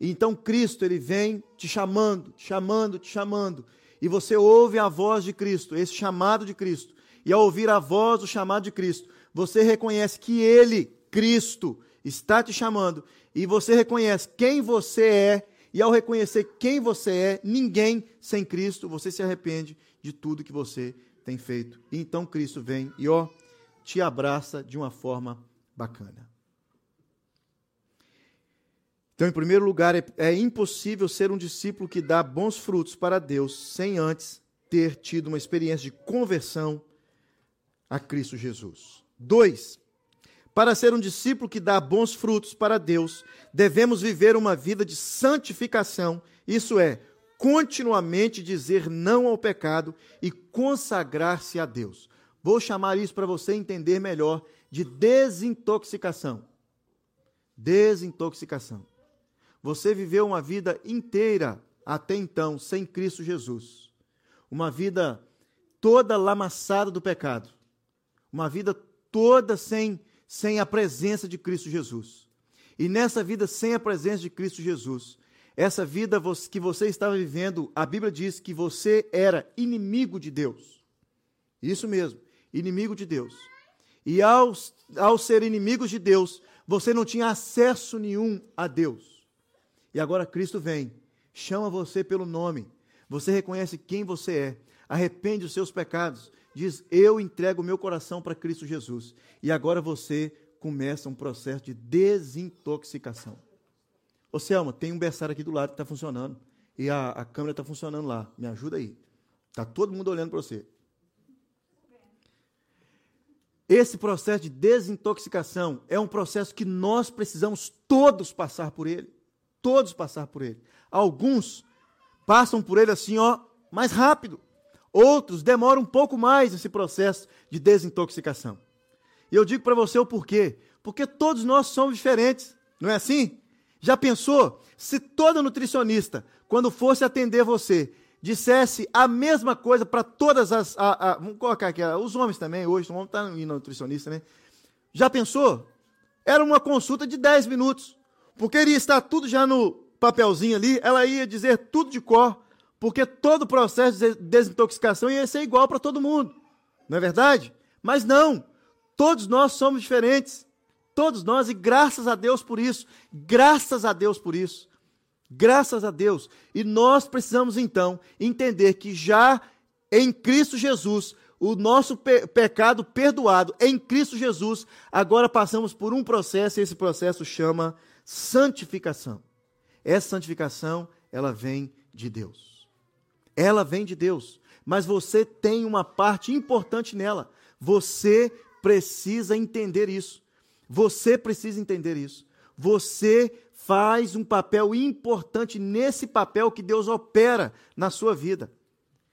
[0.00, 3.64] e então Cristo ele vem te chamando, te chamando, te chamando,
[4.04, 6.92] e você ouve a voz de Cristo, esse chamado de Cristo,
[7.24, 12.42] e ao ouvir a voz do chamado de Cristo, você reconhece que Ele, Cristo, está
[12.42, 13.02] te chamando,
[13.34, 18.90] e você reconhece quem você é, e ao reconhecer quem você é, ninguém sem Cristo,
[18.90, 20.94] você se arrepende de tudo que você
[21.24, 21.80] tem feito.
[21.90, 23.26] E então Cristo vem e ó,
[23.82, 25.42] te abraça de uma forma
[25.74, 26.28] bacana.
[29.14, 33.18] Então, em primeiro lugar, é, é, impossível ser um discípulo que dá bons frutos para
[33.18, 36.82] Deus sem antes ter tido uma experiência de conversão
[37.88, 39.04] a Cristo Jesus.
[39.16, 39.78] Dois,
[40.52, 44.96] para ser um discípulo que dá bons frutos para Deus, devemos viver uma vida de
[44.96, 47.00] santificação, isso é,
[47.38, 52.08] continuamente dizer não ao pecado e consagrar-se a Deus.
[52.42, 56.44] Vou chamar isso para você entender melhor de desintoxicação.
[57.56, 58.84] Desintoxicação.
[59.64, 63.90] Você viveu uma vida inteira até então sem Cristo Jesus.
[64.50, 65.26] Uma vida
[65.80, 67.48] toda lamaçada do pecado.
[68.30, 68.74] Uma vida
[69.10, 69.98] toda sem,
[70.28, 72.28] sem a presença de Cristo Jesus.
[72.78, 75.16] E nessa vida sem a presença de Cristo Jesus,
[75.56, 80.84] essa vida que você estava vivendo, a Bíblia diz que você era inimigo de Deus.
[81.62, 82.20] Isso mesmo,
[82.52, 83.34] inimigo de Deus.
[84.04, 84.52] E ao,
[84.98, 89.13] ao ser inimigos de Deus, você não tinha acesso nenhum a Deus.
[89.94, 90.92] E agora Cristo vem,
[91.32, 92.66] chama você pelo nome,
[93.08, 98.20] você reconhece quem você é, arrepende os seus pecados, diz: Eu entrego o meu coração
[98.20, 99.14] para Cristo Jesus.
[99.40, 103.38] E agora você começa um processo de desintoxicação.
[104.32, 106.36] Ô Selma, tem um berçário aqui do lado que está funcionando.
[106.76, 108.32] E a, a câmera está funcionando lá.
[108.36, 108.96] Me ajuda aí.
[109.50, 110.66] Está todo mundo olhando para você.
[113.68, 119.14] Esse processo de desintoxicação é um processo que nós precisamos todos passar por ele
[119.64, 120.60] todos passar por ele.
[120.90, 121.64] Alguns
[122.26, 123.40] passam por ele assim, ó,
[123.70, 124.38] mais rápido.
[124.92, 128.58] Outros demoram um pouco mais nesse processo de desintoxicação.
[129.32, 130.58] E eu digo para você o porquê.
[130.82, 133.40] Porque todos nós somos diferentes, não é assim?
[133.80, 137.90] Já pensou se toda nutricionista, quando fosse atender você,
[138.20, 140.76] dissesse a mesma coisa para todas as.
[140.76, 144.20] A, a, vamos colocar aqui, os homens também, hoje, o homem está indo nutricionista, né?
[144.92, 145.66] Já pensou?
[146.24, 147.96] Era uma consulta de 10 minutos.
[148.36, 152.38] Porque iria estar tudo já no papelzinho ali, ela ia dizer tudo de cor,
[152.78, 156.34] porque todo o processo de desintoxicação ia ser igual para todo mundo.
[156.88, 157.52] Não é verdade?
[157.82, 158.44] Mas não.
[158.96, 160.46] Todos nós somos diferentes.
[160.94, 162.86] Todos nós, e graças a Deus por isso.
[163.12, 164.68] Graças a Deus por isso.
[165.30, 166.28] Graças a Deus.
[166.54, 169.40] E nós precisamos então entender que já
[169.90, 176.04] em Cristo Jesus, o nosso pe pecado perdoado em Cristo Jesus, agora passamos por um
[176.04, 179.22] processo, e esse processo chama santificação.
[179.84, 182.68] Essa santificação, ela vem de Deus.
[183.36, 187.30] Ela vem de Deus, mas você tem uma parte importante nela.
[187.60, 188.30] Você
[188.62, 190.22] precisa entender isso.
[190.68, 192.26] Você precisa entender isso.
[192.56, 198.52] Você faz um papel importante nesse papel que Deus opera na sua vida.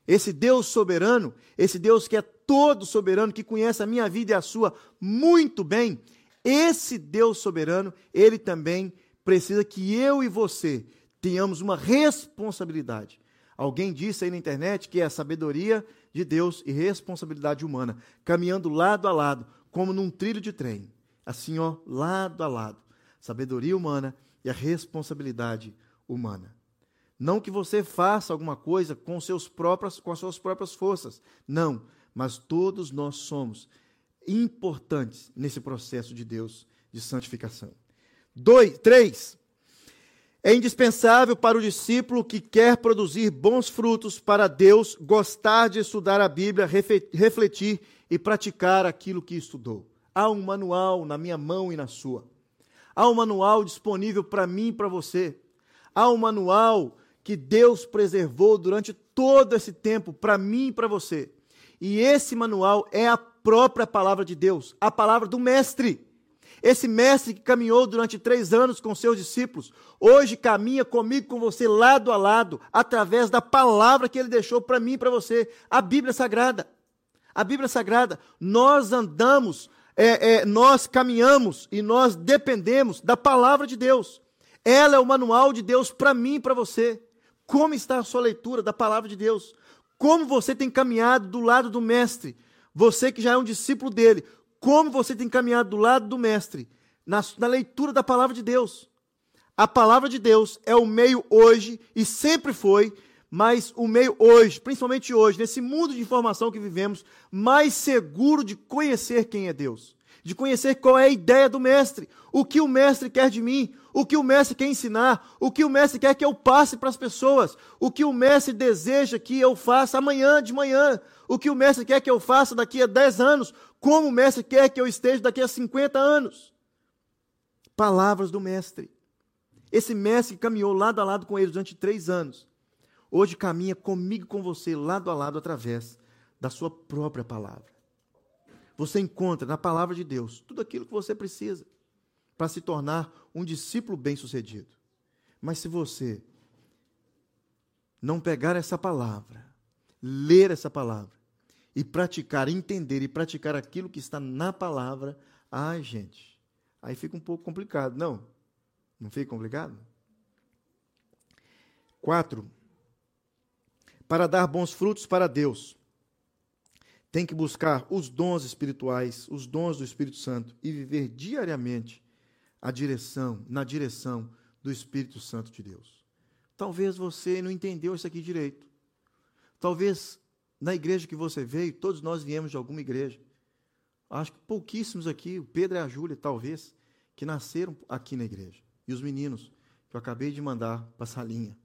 [0.07, 4.35] Esse Deus soberano, esse Deus que é todo soberano, que conhece a minha vida e
[4.35, 6.01] a sua muito bem,
[6.43, 10.85] esse Deus soberano, ele também precisa que eu e você
[11.19, 13.19] tenhamos uma responsabilidade.
[13.55, 18.69] Alguém disse aí na internet que é a sabedoria de Deus e responsabilidade humana, caminhando
[18.69, 20.91] lado a lado, como num trilho de trem.
[21.25, 22.81] Assim, ó, lado a lado.
[23.19, 25.75] Sabedoria humana e a responsabilidade
[26.07, 26.55] humana.
[27.19, 31.21] Não que você faça alguma coisa com, seus próprias, com as suas próprias forças.
[31.47, 31.83] Não.
[32.15, 33.69] Mas todos nós somos
[34.27, 37.71] importantes nesse processo de Deus de santificação.
[38.35, 39.37] Dois, três.
[40.43, 46.19] É indispensável para o discípulo que quer produzir bons frutos para Deus gostar de estudar
[46.19, 49.87] a Bíblia, refletir e praticar aquilo que estudou.
[50.13, 52.25] Há um manual na minha mão e na sua.
[52.95, 55.37] Há um manual disponível para mim e para você.
[55.93, 61.29] Há um manual que Deus preservou durante todo esse tempo para mim e para você.
[61.79, 66.07] E esse manual é a própria palavra de Deus, a palavra do Mestre.
[66.61, 71.67] Esse mestre que caminhou durante três anos com seus discípulos, hoje caminha comigo, com você,
[71.67, 75.81] lado a lado, através da palavra que ele deixou para mim e para você, a
[75.81, 76.67] Bíblia Sagrada.
[77.33, 83.75] A Bíblia Sagrada, nós andamos, é, é, nós caminhamos e nós dependemos da palavra de
[83.75, 84.21] Deus.
[84.63, 87.01] Ela é o manual de Deus para mim e para você.
[87.47, 89.55] Como está a sua leitura da palavra de Deus?
[89.97, 92.37] Como você tem caminhado do lado do Mestre?
[92.73, 94.23] Você que já é um discípulo dele,
[94.59, 96.67] como você tem caminhado do lado do Mestre?
[97.05, 98.89] Na, na leitura da palavra de Deus?
[99.57, 102.93] A palavra de Deus é o meio hoje e sempre foi,
[103.29, 108.55] mas o meio hoje, principalmente hoje, nesse mundo de informação que vivemos, mais seguro de
[108.55, 109.95] conhecer quem é Deus.
[110.23, 113.73] De conhecer qual é a ideia do mestre, o que o mestre quer de mim,
[113.93, 116.89] o que o mestre quer ensinar, o que o mestre quer que eu passe para
[116.89, 120.99] as pessoas, o que o mestre deseja que eu faça amanhã de manhã,
[121.33, 124.43] o que o mestre quer que eu faça daqui a 10 anos, como o mestre
[124.43, 126.53] quer que eu esteja daqui a 50 anos.
[127.75, 128.91] Palavras do mestre.
[129.71, 132.47] Esse mestre caminhou lado a lado com ele durante três anos,
[133.09, 135.97] hoje caminha comigo, com você, lado a lado, através
[136.39, 137.71] da sua própria palavra
[138.81, 141.63] você encontra na palavra de Deus tudo aquilo que você precisa
[142.35, 144.75] para se tornar um discípulo bem-sucedido.
[145.39, 146.23] Mas se você
[148.01, 149.45] não pegar essa palavra,
[150.01, 151.20] ler essa palavra
[151.75, 155.17] e praticar, entender e praticar aquilo que está na palavra,
[155.49, 156.39] ai, gente,
[156.81, 158.25] aí fica um pouco complicado, não?
[158.99, 159.77] Não fica complicado?
[162.01, 162.49] Quatro,
[164.07, 165.77] para dar bons frutos para Deus,
[167.11, 172.03] tem que buscar os dons espirituais, os dons do Espírito Santo e viver diariamente
[172.61, 174.31] a direção, na direção
[174.63, 176.05] do Espírito Santo de Deus.
[176.55, 178.65] Talvez você não entendeu isso aqui direito.
[179.59, 180.20] Talvez
[180.61, 183.19] na igreja que você veio, todos nós viemos de alguma igreja.
[184.07, 186.75] Acho que pouquíssimos aqui, o Pedro e a Júlia, talvez,
[187.15, 188.61] que nasceram aqui na igreja.
[188.87, 189.51] E os meninos
[189.89, 191.57] que eu acabei de mandar para a salinha.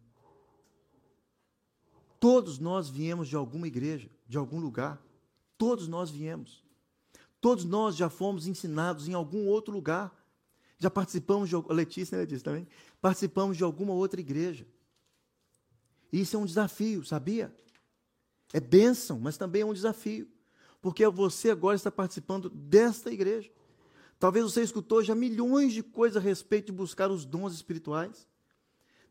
[2.18, 5.01] Todos nós viemos de alguma igreja, de algum lugar.
[5.59, 6.64] Todos nós viemos.
[7.40, 10.14] Todos nós já fomos ensinados em algum outro lugar.
[10.78, 11.57] Já participamos de.
[11.68, 12.66] Letícia, né, disse também?
[13.01, 14.66] Participamos de alguma outra igreja.
[16.11, 17.55] Isso é um desafio, sabia?
[18.53, 20.28] É bênção, mas também é um desafio.
[20.80, 23.51] Porque você agora está participando desta igreja.
[24.18, 28.26] Talvez você escutou já milhões de coisas a respeito de buscar os dons espirituais.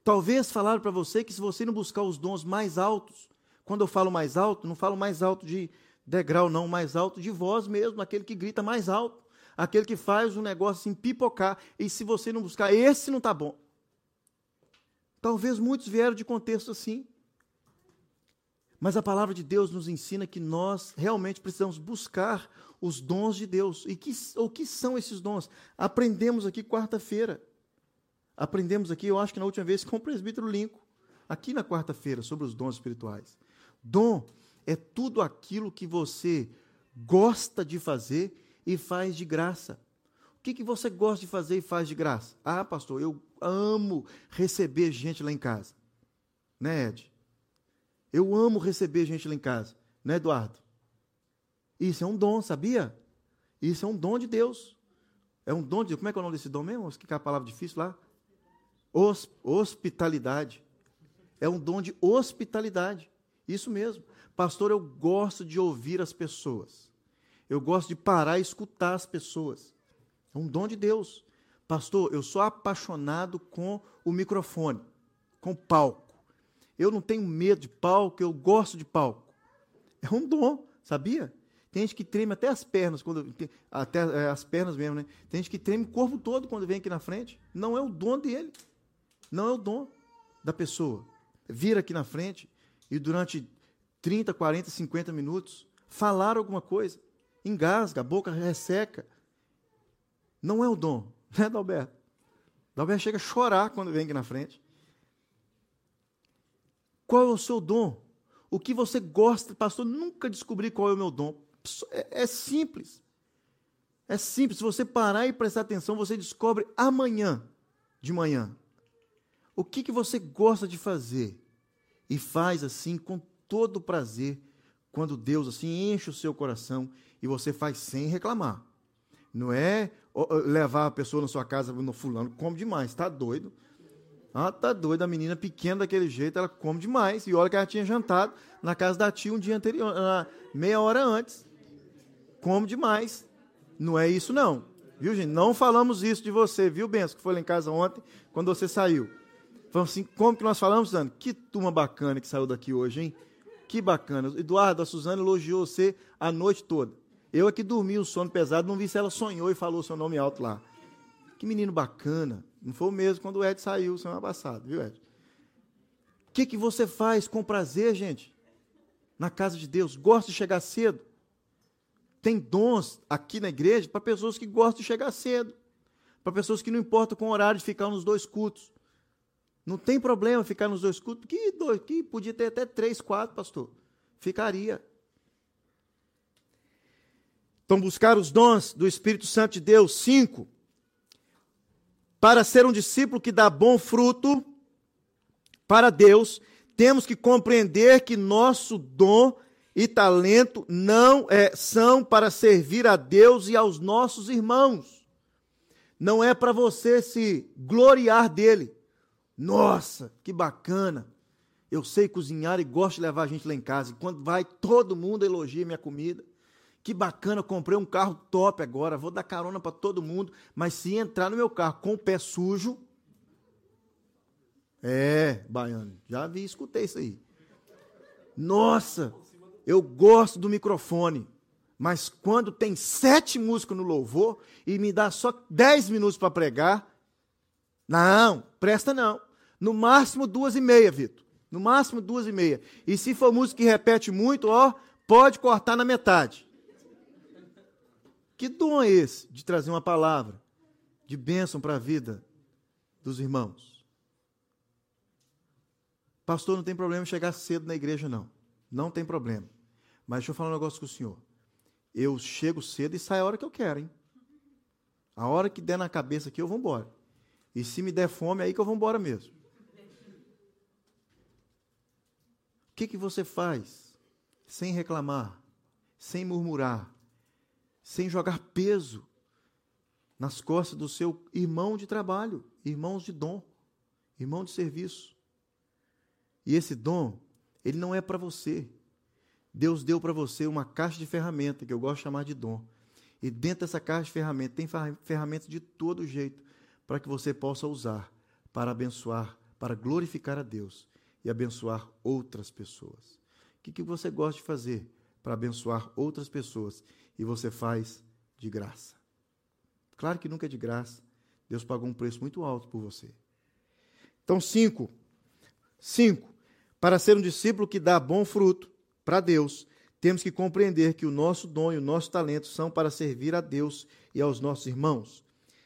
[0.03, 3.29] Talvez falaram para você que se você não buscar os dons mais altos,
[3.63, 5.69] quando eu falo mais alto, não falo mais alto de
[6.05, 9.23] degrau não mais alto, de voz mesmo, aquele que grita mais alto,
[9.57, 13.33] aquele que faz um negócio assim pipocar, e se você não buscar, esse não está
[13.33, 13.57] bom.
[15.21, 17.07] Talvez muitos vieram de contexto assim.
[18.79, 22.49] Mas a palavra de Deus nos ensina que nós realmente precisamos buscar
[22.81, 23.85] os dons de Deus.
[23.87, 25.49] E que, o que são esses dons?
[25.77, 27.41] Aprendemos aqui quarta-feira.
[28.37, 30.81] Aprendemos aqui, eu acho que na última vez, com o presbítero Lincoln,
[31.27, 33.37] aqui na quarta-feira, sobre os dons espirituais.
[33.81, 34.25] Dom
[34.65, 36.49] é tudo aquilo que você
[36.95, 39.79] gosta de fazer e faz de graça.
[40.37, 42.35] O que, que você gosta de fazer e faz de graça?
[42.43, 45.73] Ah, pastor, eu amo receber gente lá em casa.
[46.59, 47.11] Né, Ed?
[48.15, 49.75] Eu amo receber gente lá em casa.
[50.01, 50.57] Né, Eduardo?
[51.77, 52.97] Isso é um dom, sabia?
[53.61, 54.73] Isso é um dom de Deus.
[55.45, 55.97] É um dom de.
[55.97, 56.89] Como é que é o nome desse dom mesmo?
[56.97, 57.93] Que é a palavra difícil lá?
[59.43, 60.63] Hospitalidade.
[61.41, 63.11] É um dom de hospitalidade.
[63.45, 64.01] Isso mesmo.
[64.33, 66.89] Pastor, eu gosto de ouvir as pessoas.
[67.49, 69.75] Eu gosto de parar e escutar as pessoas.
[70.33, 71.25] É um dom de Deus.
[71.67, 74.79] Pastor, eu sou apaixonado com o microfone,
[75.41, 76.04] com o palco.
[76.77, 79.25] Eu não tenho medo de palco, eu gosto de palco.
[80.01, 81.33] É um dom, sabia?
[81.71, 83.35] Tem gente que treme até as pernas, quando
[83.69, 85.05] até é, as pernas mesmo, né?
[85.29, 87.39] Tem gente que treme o corpo todo quando vem aqui na frente.
[87.53, 88.53] Não é o dom dele.
[89.29, 89.91] Não é o dom
[90.43, 91.05] da pessoa.
[91.49, 92.49] Vir aqui na frente
[92.89, 93.45] e durante
[94.01, 96.99] 30, 40, 50 minutos falar alguma coisa.
[97.43, 99.05] Engasga, a boca resseca.
[100.41, 101.93] Não é o dom, né, Dalberto?
[102.75, 104.61] Dalberto chega a chorar quando vem aqui na frente.
[107.07, 108.01] Qual é o seu dom?
[108.49, 109.53] O que você gosta?
[109.53, 111.35] Pastor, nunca descobri qual é o meu dom.
[111.91, 113.01] É, é simples.
[114.07, 114.57] É simples.
[114.57, 117.43] Se você parar e prestar atenção, você descobre amanhã,
[118.01, 118.55] de manhã,
[119.55, 121.41] o que, que você gosta de fazer.
[122.09, 124.39] E faz assim com todo prazer,
[124.91, 126.89] quando Deus assim enche o seu coração
[127.21, 128.63] e você faz sem reclamar.
[129.33, 129.91] Não é
[130.45, 133.51] levar a pessoa na sua casa no fulano, come demais, está doido.
[134.37, 137.25] Ah, tá doido, a menina pequena daquele jeito, ela come demais.
[137.25, 139.95] E olha que ela tinha jantado na casa da tia um dia anterior,
[140.53, 141.47] meia hora antes.
[142.41, 143.25] Come demais.
[143.79, 144.65] Não é isso, não.
[144.99, 145.27] Viu, gente?
[145.27, 148.67] Não falamos isso de você, viu, Benção, que foi lá em casa ontem, quando você
[148.67, 149.09] saiu.
[149.71, 151.09] Falamos assim, como que nós falamos, Suzana?
[151.17, 153.15] Que turma bacana que saiu daqui hoje, hein?
[153.69, 154.33] Que bacana.
[154.37, 156.91] Eduardo, a Suzana elogiou você a noite toda.
[157.31, 160.17] Eu aqui dormi o sono pesado, não vi se ela sonhou e falou seu nome
[160.17, 160.61] alto lá.
[161.37, 162.45] Que menino bacana.
[162.61, 165.01] Não foi o mesmo quando o Ed saiu semana passada, viu, Ed?
[166.27, 168.33] O que, que você faz com prazer, gente?
[169.17, 169.95] Na casa de Deus?
[169.95, 170.99] Gosta de chegar cedo?
[172.21, 175.53] Tem dons aqui na igreja para pessoas que gostam de chegar cedo.
[176.23, 178.71] Para pessoas que não importam com o horário de ficar nos dois cultos.
[179.65, 181.25] Não tem problema ficar nos dois cultos.
[181.27, 183.71] Que, dois, que podia ter até três, quatro, pastor.
[184.19, 184.83] Ficaria.
[187.65, 189.95] Então, buscar os dons do Espírito Santo de Deus.
[189.95, 190.47] Cinco.
[192.25, 194.43] Para ser um discípulo que dá bom fruto
[195.67, 196.41] para Deus,
[196.75, 199.37] temos que compreender que nosso dom
[199.75, 205.05] e talento não é, são para servir a Deus e aos nossos irmãos.
[205.99, 208.73] Não é para você se gloriar dele.
[209.37, 211.07] Nossa, que bacana!
[211.69, 213.91] Eu sei cozinhar e gosto de levar a gente lá em casa.
[213.91, 216.25] E quando vai, todo mundo elogia minha comida.
[216.85, 220.93] Que bacana, comprei um carro top agora, vou dar carona para todo mundo, mas se
[220.93, 222.77] entrar no meu carro com o pé sujo,
[224.83, 227.19] é, baiano, já vi, escutei isso aí.
[228.37, 229.15] Nossa,
[229.65, 231.27] eu gosto do microfone,
[231.75, 236.87] mas quando tem sete músicos no louvor e me dá só dez minutos para pregar,
[237.87, 239.19] não, presta não.
[239.59, 241.25] No máximo duas e meia, Vitor.
[241.49, 242.61] No máximo duas e meia.
[242.85, 244.71] E se for música que repete muito, ó,
[245.07, 246.45] pode cortar na metade.
[248.37, 250.41] Que dom é esse de trazer uma palavra
[251.05, 252.25] de bênção para a vida
[253.01, 253.85] dos irmãos?
[256.25, 258.29] Pastor, não tem problema chegar cedo na igreja, não.
[258.69, 259.47] Não tem problema.
[260.07, 261.19] Mas deixa eu falar um negócio com o senhor.
[261.93, 263.89] Eu chego cedo e saio a hora que eu quero, hein?
[265.15, 266.91] A hora que der na cabeça aqui, eu vou embora.
[267.53, 269.33] E se me der fome, é aí que eu vou embora mesmo.
[272.69, 273.97] O que, que você faz
[274.45, 275.41] sem reclamar,
[275.97, 276.93] sem murmurar,
[277.85, 279.07] sem jogar peso
[280.17, 283.43] nas costas do seu irmão de trabalho, irmãos de dom,
[284.19, 285.15] irmão de serviço.
[286.43, 287.19] E esse dom,
[287.63, 288.67] ele não é para você.
[289.53, 292.65] Deus deu para você uma caixa de ferramenta, que eu gosto de chamar de dom.
[293.21, 294.67] E dentro dessa caixa de ferramenta tem
[295.03, 296.43] ferramentas de todo jeito
[296.87, 298.11] para que você possa usar
[298.51, 300.87] para abençoar, para glorificar a Deus
[301.23, 303.19] e abençoar outras pessoas.
[303.59, 306.83] O que, que você gosta de fazer para abençoar outras pessoas
[307.17, 308.03] e você faz
[308.37, 308.95] de graça.
[309.97, 311.01] Claro que nunca é de graça.
[311.49, 313.09] Deus pagou um preço muito alto por você.
[314.23, 314.89] Então, cinco.
[315.79, 316.33] Cinco.
[316.79, 318.69] Para ser um discípulo que dá bom fruto
[319.03, 319.67] para Deus,
[320.01, 323.41] temos que compreender que o nosso dom e o nosso talento são para servir a
[323.41, 325.23] Deus e aos nossos irmãos.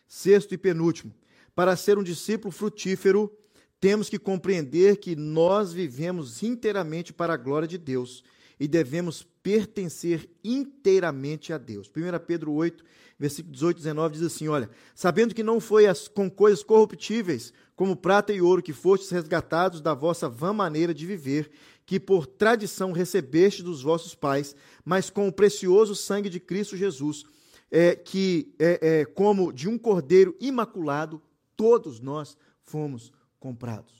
[0.07, 1.13] Sexto e penúltimo.
[1.55, 3.35] Para ser um discípulo frutífero,
[3.79, 8.23] temos que compreender que nós vivemos inteiramente para a glória de Deus
[8.59, 11.89] e devemos pertencer inteiramente a Deus.
[11.89, 12.83] 1 Pedro 8,
[13.17, 17.53] versículo 18 e 19 diz assim: Olha, sabendo que não foi as, com coisas corruptíveis,
[17.75, 21.49] como prata e ouro, que fostes resgatados da vossa vã maneira de viver,
[21.85, 27.23] que por tradição recebeste dos vossos pais, mas com o precioso sangue de Cristo Jesus,
[27.71, 31.21] é, que é, é, como de um cordeiro imaculado,
[31.55, 33.93] todos nós fomos comprados.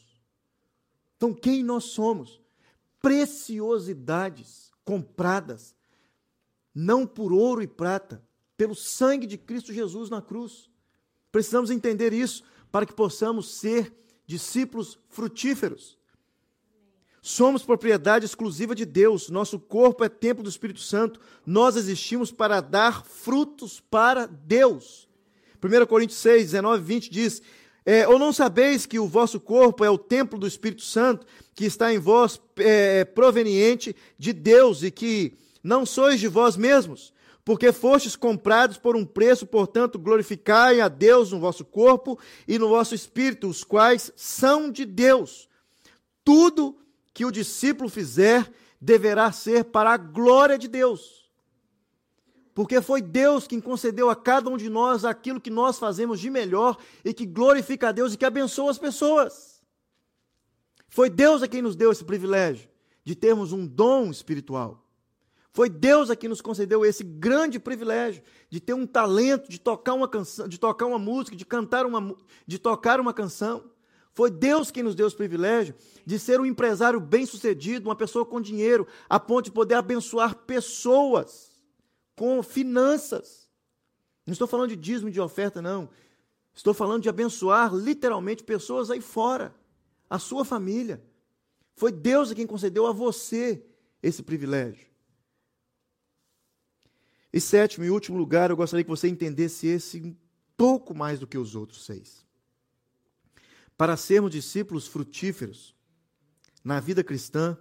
[1.16, 2.40] Então, quem nós somos?
[3.02, 5.76] Preciosidades compradas.
[6.74, 8.24] não por ouro e prata,
[8.56, 10.70] pelo sangue de Cristo Jesus na cruz.
[11.32, 13.94] Precisamos entender isso para que possamos ser
[14.26, 15.98] discípulos frutíferos.
[17.22, 22.62] Somos propriedade exclusiva de Deus, nosso corpo é templo do Espírito Santo, nós existimos para
[22.62, 25.10] dar frutos para Deus.
[25.62, 27.42] 1 Coríntios 6, 19 e 20 diz:
[27.92, 31.26] é, Ou não sabeis que o vosso corpo é o templo do Espírito Santo,
[31.56, 35.34] que está em vós, é, proveniente de Deus, e que
[35.64, 37.12] não sois de vós mesmos,
[37.44, 42.70] porque fostes comprados por um preço, portanto, glorificai a Deus no vosso corpo e no
[42.70, 45.50] vosso espírito, os quais são de Deus.
[46.24, 46.78] Tudo
[47.12, 51.19] que o discípulo fizer deverá ser para a glória de Deus.
[52.60, 56.30] Porque foi Deus quem concedeu a cada um de nós aquilo que nós fazemos de
[56.30, 59.62] melhor e que glorifica a Deus e que abençoa as pessoas.
[60.90, 62.70] Foi Deus a quem nos deu esse privilégio
[63.02, 64.86] de termos um dom espiritual.
[65.54, 69.94] Foi Deus a quem nos concedeu esse grande privilégio de ter um talento de tocar
[69.94, 72.14] uma canção, de tocar uma música, de cantar uma,
[72.46, 73.72] de tocar uma canção.
[74.12, 75.74] Foi Deus quem nos deu esse privilégio
[76.06, 81.49] de ser um empresário bem-sucedido, uma pessoa com dinheiro, a ponto de poder abençoar pessoas
[82.20, 83.50] com finanças.
[84.26, 85.90] Não estou falando de dízimo de oferta, não.
[86.54, 89.56] Estou falando de abençoar literalmente pessoas aí fora,
[90.10, 91.02] a sua família.
[91.78, 93.66] Foi Deus quem concedeu a você
[94.04, 94.86] esse privilégio.
[97.32, 100.14] E sétimo e último lugar, eu gostaria que você entendesse esse um
[100.58, 102.26] pouco mais do que os outros seis.
[103.78, 105.74] Para sermos discípulos frutíferos
[106.66, 107.58] na vida cristã,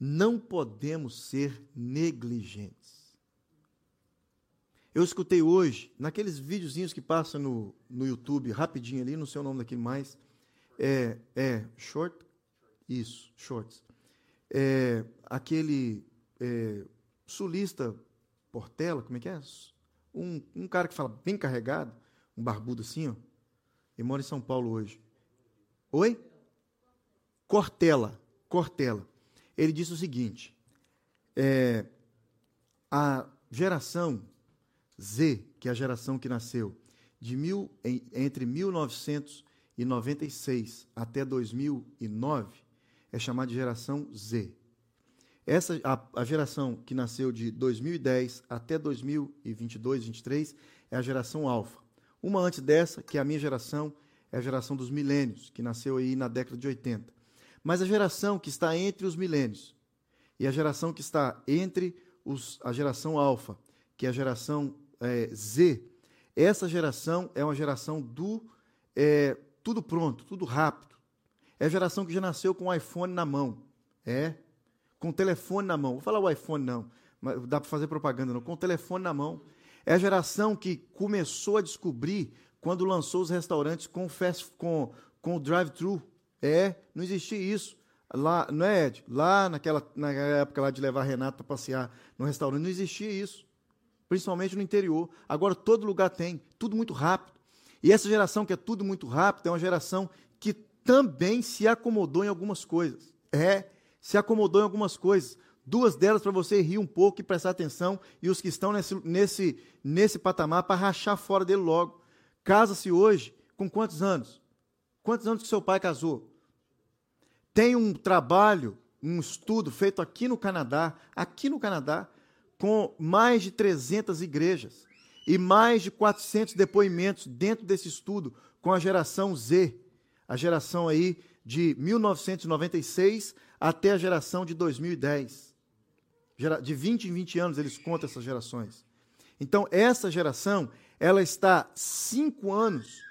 [0.00, 2.97] não podemos ser negligentes.
[4.98, 9.44] Eu escutei hoje, naqueles videozinhos que passam no, no YouTube, rapidinho ali, não sei o
[9.44, 10.18] nome daquele mais,
[10.76, 12.26] é, é short?
[12.88, 13.80] Isso, shorts.
[14.52, 16.04] É, aquele
[16.40, 16.84] é,
[17.24, 17.94] sulista
[18.50, 19.40] Portela, como é que é?
[20.12, 21.94] Um, um cara que fala bem carregado,
[22.36, 23.14] um barbudo assim, ó.
[23.96, 25.00] Ele mora em São Paulo hoje.
[25.92, 26.20] Oi?
[27.46, 28.20] Cortella.
[28.48, 29.06] Cortella.
[29.56, 30.52] Ele disse o seguinte:
[31.36, 31.86] é,
[32.90, 34.24] a geração
[35.00, 36.76] Z, que é a geração que nasceu
[37.20, 37.70] de mil,
[38.12, 42.60] entre 1996 até 2009,
[43.10, 44.52] é chamada de geração Z.
[45.46, 50.54] Essa, a, a geração que nasceu de 2010 até 2022, 2023,
[50.90, 51.78] é a geração alfa.
[52.22, 53.92] Uma antes dessa, que é a minha geração,
[54.30, 57.10] é a geração dos milênios, que nasceu aí na década de 80.
[57.64, 59.74] Mas a geração que está entre os milênios
[60.38, 63.58] e a geração que está entre os, a geração alfa,
[63.96, 65.82] que é a geração é, Z,
[66.34, 68.48] essa geração é uma geração do
[68.94, 70.96] é, tudo pronto, tudo rápido.
[71.60, 73.62] É a geração que já nasceu com o iPhone na mão.
[74.06, 74.34] É,
[74.98, 75.92] com o telefone na mão.
[75.92, 76.90] Vou falar o iPhone não,
[77.20, 78.40] mas dá para fazer propaganda não.
[78.40, 79.42] Com o telefone na mão.
[79.84, 85.36] É a geração que começou a descobrir quando lançou os restaurantes com fast, com, com
[85.36, 86.02] o drive-thru.
[86.42, 87.76] É, não existia isso.
[88.12, 89.04] Lá, não é, Ed?
[89.08, 93.10] Lá naquela, naquela época lá de levar a Renata para passear no restaurante, não existia
[93.10, 93.47] isso.
[94.08, 95.08] Principalmente no interior.
[95.28, 97.38] Agora todo lugar tem, tudo muito rápido.
[97.82, 100.08] E essa geração que é tudo muito rápido é uma geração
[100.40, 103.12] que também se acomodou em algumas coisas.
[103.32, 103.68] É,
[104.00, 105.36] se acomodou em algumas coisas.
[105.64, 108.94] Duas delas para você rir um pouco e prestar atenção, e os que estão nesse,
[109.04, 112.02] nesse, nesse patamar para rachar fora dele logo.
[112.42, 114.40] Casa-se hoje com quantos anos?
[115.02, 116.32] Quantos anos que seu pai casou?
[117.52, 122.08] Tem um trabalho, um estudo feito aqui no Canadá, aqui no Canadá,
[122.58, 124.86] com mais de 300 igrejas
[125.26, 129.74] e mais de 400 depoimentos dentro desse estudo com a geração Z,
[130.26, 135.54] a geração aí de 1996 até a geração de 2010.
[136.62, 138.84] De 20 em 20 anos eles contam essas gerações.
[139.40, 140.68] Então, essa geração,
[140.98, 143.02] ela está cinco anos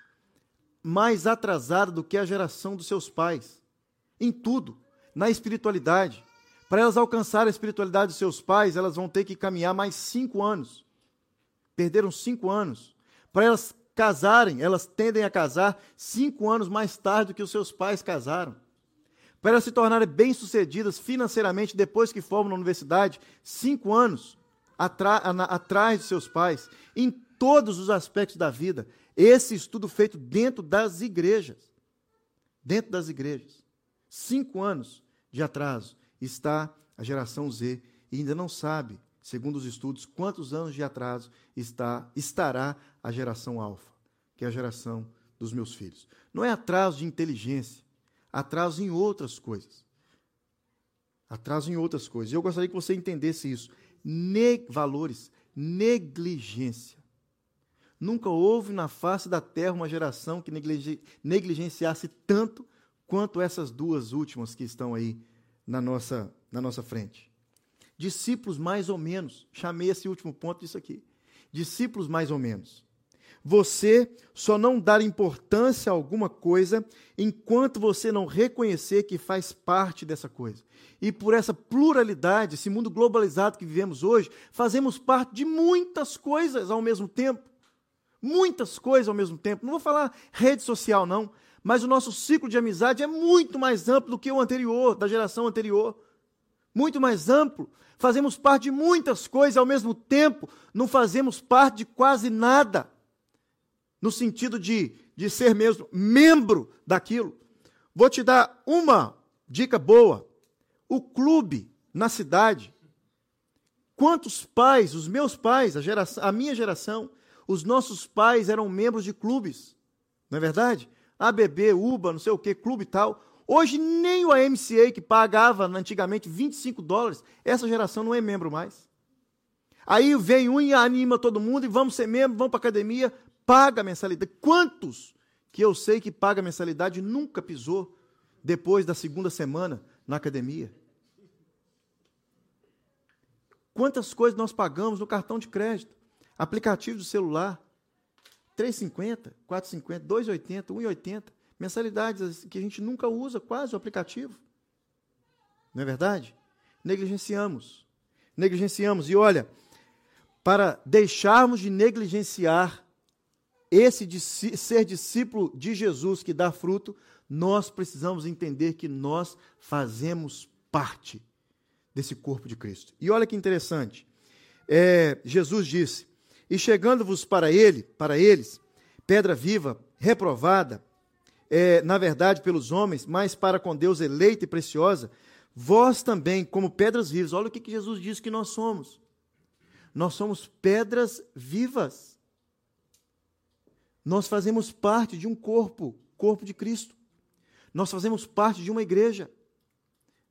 [0.83, 3.61] mais atrasada do que a geração dos seus pais.
[4.19, 4.77] Em tudo.
[5.15, 6.23] Na espiritualidade.
[6.69, 10.43] Para elas alcançarem a espiritualidade dos seus pais, elas vão ter que caminhar mais cinco
[10.43, 10.85] anos.
[11.75, 12.95] Perderam cinco anos.
[13.31, 17.71] Para elas casarem, elas tendem a casar cinco anos mais tarde do que os seus
[17.71, 18.55] pais casaram
[19.41, 24.37] para elas se tornarem bem-sucedidas financeiramente depois que formam na universidade, cinco anos
[24.77, 28.87] atrás de seus pais, em todos os aspectos da vida.
[29.15, 31.71] Esse estudo feito dentro das igrejas.
[32.63, 33.63] Dentro das igrejas.
[34.09, 37.81] Cinco anos de atraso está a geração Z
[38.11, 43.61] e ainda não sabe, segundo os estudos, quantos anos de atraso está, estará a geração
[43.61, 43.91] alfa,
[44.35, 45.07] que é a geração
[45.37, 46.07] dos meus filhos.
[46.33, 47.83] Não é atraso de inteligência,
[48.31, 49.85] atraso em outras coisas.
[51.29, 52.33] Atraso em outras coisas.
[52.33, 53.69] Eu gostaria que você entendesse isso.
[54.03, 55.29] Ne valores.
[55.53, 56.97] negligência.
[57.99, 60.51] Nunca houve na face da terra uma geração que
[61.23, 62.65] negligenciasse tanto
[63.07, 65.19] quanto essas duas últimas que estão aí
[65.67, 67.29] na nossa, na nossa frente.
[67.97, 71.03] Discípulos mais ou menos, chamei esse último ponto disso aqui.
[71.51, 72.87] Discípulos mais ou menos.
[73.43, 76.85] Você só não dar importância a alguma coisa
[77.17, 80.63] enquanto você não reconhecer que faz parte dessa coisa.
[81.01, 86.69] E por essa pluralidade, esse mundo globalizado que vivemos hoje, fazemos parte de muitas coisas
[86.69, 87.41] ao mesmo tempo.
[88.21, 89.65] Muitas coisas ao mesmo tempo.
[89.65, 91.31] Não vou falar rede social, não,
[91.67, 95.05] mas o nosso ciclo de amizade é muito mais amplo do que o anterior, da
[95.05, 95.99] geração anterior.
[96.73, 97.69] Muito mais amplo.
[97.97, 102.89] Fazemos parte de muitas coisas ao mesmo tempo, não fazemos parte de quase nada
[104.01, 107.37] no sentido de, de ser mesmo membro daquilo.
[107.93, 110.25] Vou te dar uma dica boa.
[110.87, 112.73] O clube na cidade.
[113.93, 117.09] Quantos pais, os meus pais, a, geração, a minha geração,
[117.45, 119.75] os nossos pais eram membros de clubes.
[120.31, 120.89] Não é verdade?
[121.19, 123.23] ABB, UBA, não sei o que, clube e tal.
[123.47, 128.87] Hoje nem o AMCA, que pagava antigamente 25 dólares, essa geração não é membro mais.
[129.85, 133.13] Aí vem um e anima todo mundo e vamos ser membro, vamos para academia,
[133.45, 134.31] paga mensalidade.
[134.41, 135.15] Quantos
[135.49, 137.97] que eu sei que paga mensalidade nunca pisou
[138.43, 140.73] depois da segunda semana na academia?
[143.73, 145.95] Quantas coisas nós pagamos no cartão de crédito,
[146.37, 147.61] aplicativo de celular?
[148.57, 151.23] 3,50, 4,50, 2,80, 1,80.
[151.59, 154.37] Mensalidades que a gente nunca usa quase o aplicativo.
[155.73, 156.35] Não é verdade?
[156.83, 157.85] Negligenciamos.
[158.35, 159.09] Negligenciamos.
[159.09, 159.47] E olha,
[160.43, 162.83] para deixarmos de negligenciar
[163.69, 166.95] esse ser discípulo de Jesus que dá fruto,
[167.29, 171.21] nós precisamos entender que nós fazemos parte
[171.93, 172.93] desse corpo de Cristo.
[173.01, 174.07] E olha que interessante.
[174.67, 176.07] É, Jesus disse:
[176.49, 178.59] E chegando-vos para ele, para eles,
[179.05, 180.83] pedra viva, reprovada,
[181.49, 185.09] é, na verdade pelos homens, mas para com Deus eleita e preciosa,
[185.55, 187.33] vós também, como pedras vivas.
[187.33, 188.99] Olha o que, que Jesus disse que nós somos.
[189.93, 192.17] Nós somos pedras vivas.
[194.05, 196.95] Nós fazemos parte de um corpo, corpo de Cristo.
[197.73, 199.29] Nós fazemos parte de uma igreja.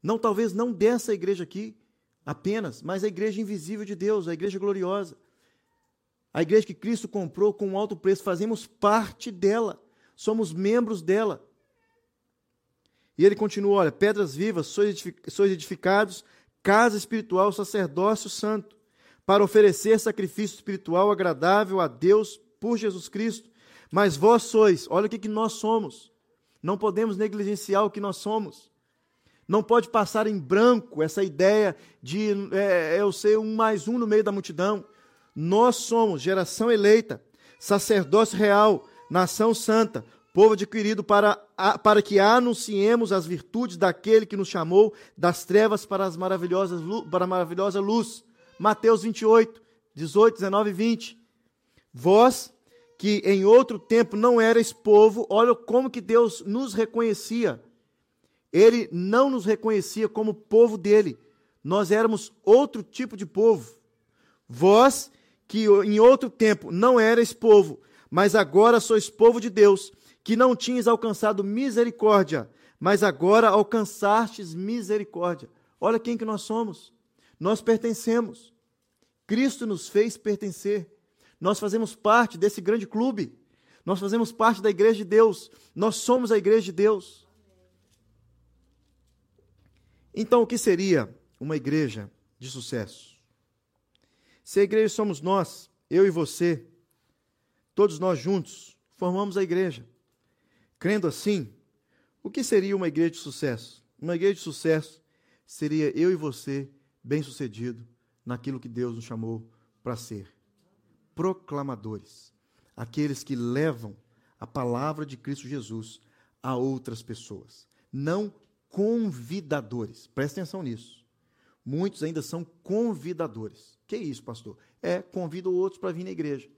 [0.02, 1.76] Não talvez não dessa igreja aqui
[2.24, 5.16] apenas, mas a igreja invisível de Deus, a igreja gloriosa.
[6.36, 9.82] A igreja que Cristo comprou com um alto preço, fazemos parte dela.
[10.14, 11.42] Somos membros dela.
[13.16, 16.22] E ele continua: olha, pedras vivas, sois edificados,
[16.62, 18.76] casa espiritual, sacerdócio santo,
[19.24, 23.48] para oferecer sacrifício espiritual agradável a Deus por Jesus Cristo.
[23.90, 26.12] Mas vós sois, olha o que, que nós somos.
[26.62, 28.70] Não podemos negligenciar o que nós somos.
[29.48, 34.06] Não pode passar em branco essa ideia de é, eu ser um mais um no
[34.06, 34.84] meio da multidão.
[35.36, 37.22] Nós somos geração eleita,
[37.60, 40.02] sacerdócio real, nação santa,
[40.32, 41.36] povo adquirido para,
[41.82, 46.80] para que anunciemos as virtudes daquele que nos chamou das trevas para, as maravilhosas,
[47.10, 48.24] para a maravilhosa luz.
[48.58, 49.62] Mateus 28,
[49.94, 51.20] 18, 19 e 20.
[51.92, 52.52] Vós
[52.98, 57.62] que em outro tempo não erais povo, olha como que Deus nos reconhecia.
[58.52, 61.18] Ele não nos reconhecia como povo dele.
[61.62, 63.76] Nós éramos outro tipo de povo.
[64.48, 65.10] Vós,
[65.48, 69.92] que em outro tempo não erais povo, mas agora sois povo de Deus,
[70.22, 75.48] que não tinhas alcançado misericórdia, mas agora alcançastes misericórdia.
[75.80, 76.92] Olha quem que nós somos.
[77.38, 78.52] Nós pertencemos.
[79.26, 80.90] Cristo nos fez pertencer.
[81.40, 83.38] Nós fazemos parte desse grande clube.
[83.84, 85.50] Nós fazemos parte da igreja de Deus.
[85.74, 87.26] Nós somos a igreja de Deus.
[90.14, 93.15] Então, o que seria uma igreja de sucesso?
[94.46, 96.64] Se a igreja somos nós, eu e você,
[97.74, 99.84] todos nós juntos, formamos a igreja.
[100.78, 101.52] Crendo assim,
[102.22, 103.84] o que seria uma igreja de sucesso?
[104.00, 105.02] Uma igreja de sucesso
[105.44, 106.70] seria eu e você
[107.02, 107.84] bem-sucedido
[108.24, 109.50] naquilo que Deus nos chamou
[109.82, 110.32] para ser
[111.12, 112.32] proclamadores,
[112.76, 113.96] aqueles que levam
[114.38, 116.00] a palavra de Cristo Jesus
[116.40, 118.32] a outras pessoas, não
[118.68, 120.06] convidadores.
[120.06, 121.04] Presta atenção nisso.
[121.64, 123.75] Muitos ainda são convidadores.
[123.86, 124.56] Que isso, pastor?
[124.82, 126.48] É, convido outros para vir na igreja.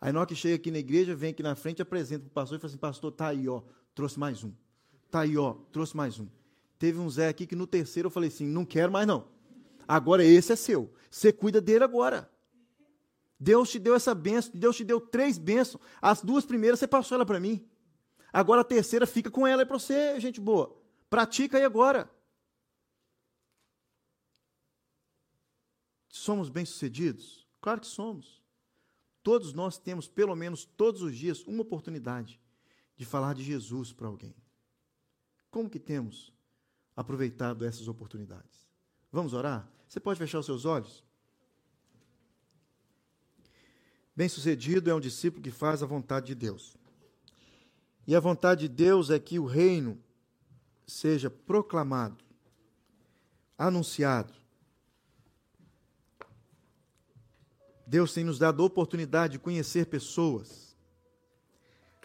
[0.00, 2.32] Aí na hora que chega aqui na igreja, vem aqui na frente, apresenta para o
[2.32, 3.62] pastor e fala assim, pastor, tá aí, ó,
[3.94, 4.52] trouxe mais um.
[5.10, 6.26] Tá aí, ó, trouxe mais um.
[6.78, 9.28] Teve um Zé aqui que no terceiro eu falei assim, não quero mais não.
[9.86, 10.92] Agora esse é seu.
[11.10, 12.30] Você cuida dele agora.
[13.38, 15.82] Deus te deu essa benção, Deus te deu três bênçãos.
[16.00, 17.66] As duas primeiras você passou ela para mim.
[18.32, 20.76] Agora a terceira fica com ela é para você, gente boa.
[21.08, 22.10] Pratica aí agora.
[26.24, 27.46] Somos bem-sucedidos?
[27.60, 28.42] Claro que somos.
[29.22, 32.40] Todos nós temos, pelo menos todos os dias, uma oportunidade
[32.96, 34.34] de falar de Jesus para alguém.
[35.50, 36.32] Como que temos
[36.96, 38.66] aproveitado essas oportunidades?
[39.12, 39.70] Vamos orar?
[39.86, 41.04] Você pode fechar os seus olhos?
[44.16, 46.74] Bem-sucedido é um discípulo que faz a vontade de Deus.
[48.06, 50.02] E a vontade de Deus é que o reino
[50.86, 52.24] seja proclamado,
[53.58, 54.43] anunciado.
[57.94, 60.76] Deus tem nos dado oportunidade de conhecer pessoas.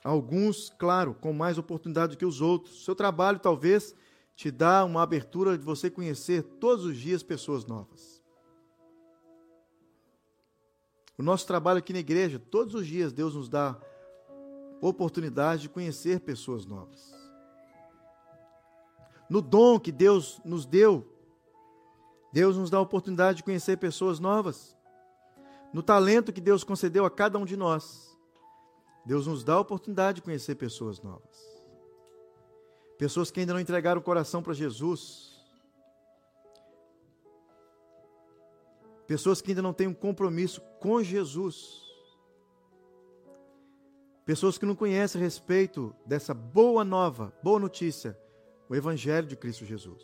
[0.03, 2.85] Alguns, claro, com mais oportunidade que os outros.
[2.85, 3.95] Seu trabalho talvez
[4.35, 8.23] te dá uma abertura de você conhecer todos os dias pessoas novas.
[11.17, 13.75] O nosso trabalho aqui na igreja, todos os dias Deus nos dá
[14.79, 17.15] oportunidade de conhecer pessoas novas.
[19.27, 21.11] No dom que Deus nos deu,
[22.31, 24.77] Deus nos dá a oportunidade de conhecer pessoas novas.
[25.73, 28.17] No talento que Deus concedeu a cada um de nós,
[29.05, 31.37] Deus nos dá a oportunidade de conhecer pessoas novas.
[32.97, 35.39] Pessoas que ainda não entregaram o coração para Jesus.
[39.07, 41.87] Pessoas que ainda não têm um compromisso com Jesus.
[44.25, 48.15] Pessoas que não conhecem a respeito dessa boa nova, boa notícia,
[48.67, 50.03] o Evangelho de Cristo Jesus.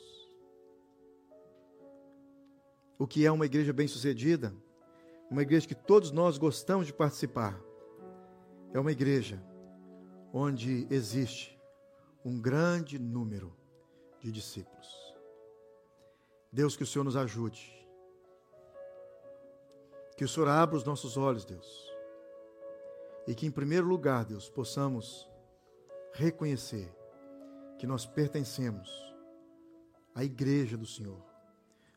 [2.97, 4.55] O que é uma igreja bem-sucedida?
[5.29, 7.59] Uma igreja que todos nós gostamos de participar.
[8.73, 9.41] É uma igreja
[10.33, 11.59] onde existe
[12.23, 13.55] um grande número
[14.19, 14.87] de discípulos.
[16.51, 17.73] Deus, que o Senhor nos ajude.
[20.17, 21.95] Que o Senhor abra os nossos olhos, Deus
[23.27, 25.29] e que, em primeiro lugar, Deus, possamos
[26.13, 26.93] reconhecer
[27.77, 28.89] que nós pertencemos
[30.13, 31.23] à igreja do Senhor.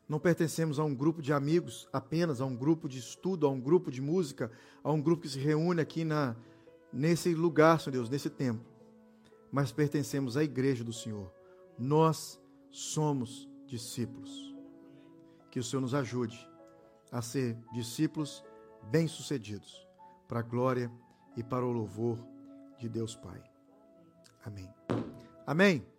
[0.09, 3.61] Não pertencemos a um grupo de amigos apenas, a um grupo de estudo, a um
[3.61, 4.51] grupo de música,
[4.83, 6.35] a um grupo que se reúne aqui na,
[6.91, 8.65] nesse lugar, Senhor Deus, nesse tempo.
[9.51, 11.31] Mas pertencemos à igreja do Senhor.
[11.77, 12.41] Nós
[12.71, 14.55] somos discípulos.
[15.51, 16.49] Que o Senhor nos ajude
[17.11, 18.43] a ser discípulos
[18.89, 19.87] bem-sucedidos,
[20.27, 20.91] para a glória
[21.37, 22.17] e para o louvor
[22.79, 23.43] de Deus Pai.
[24.43, 24.69] Amém.
[25.45, 25.98] Amém.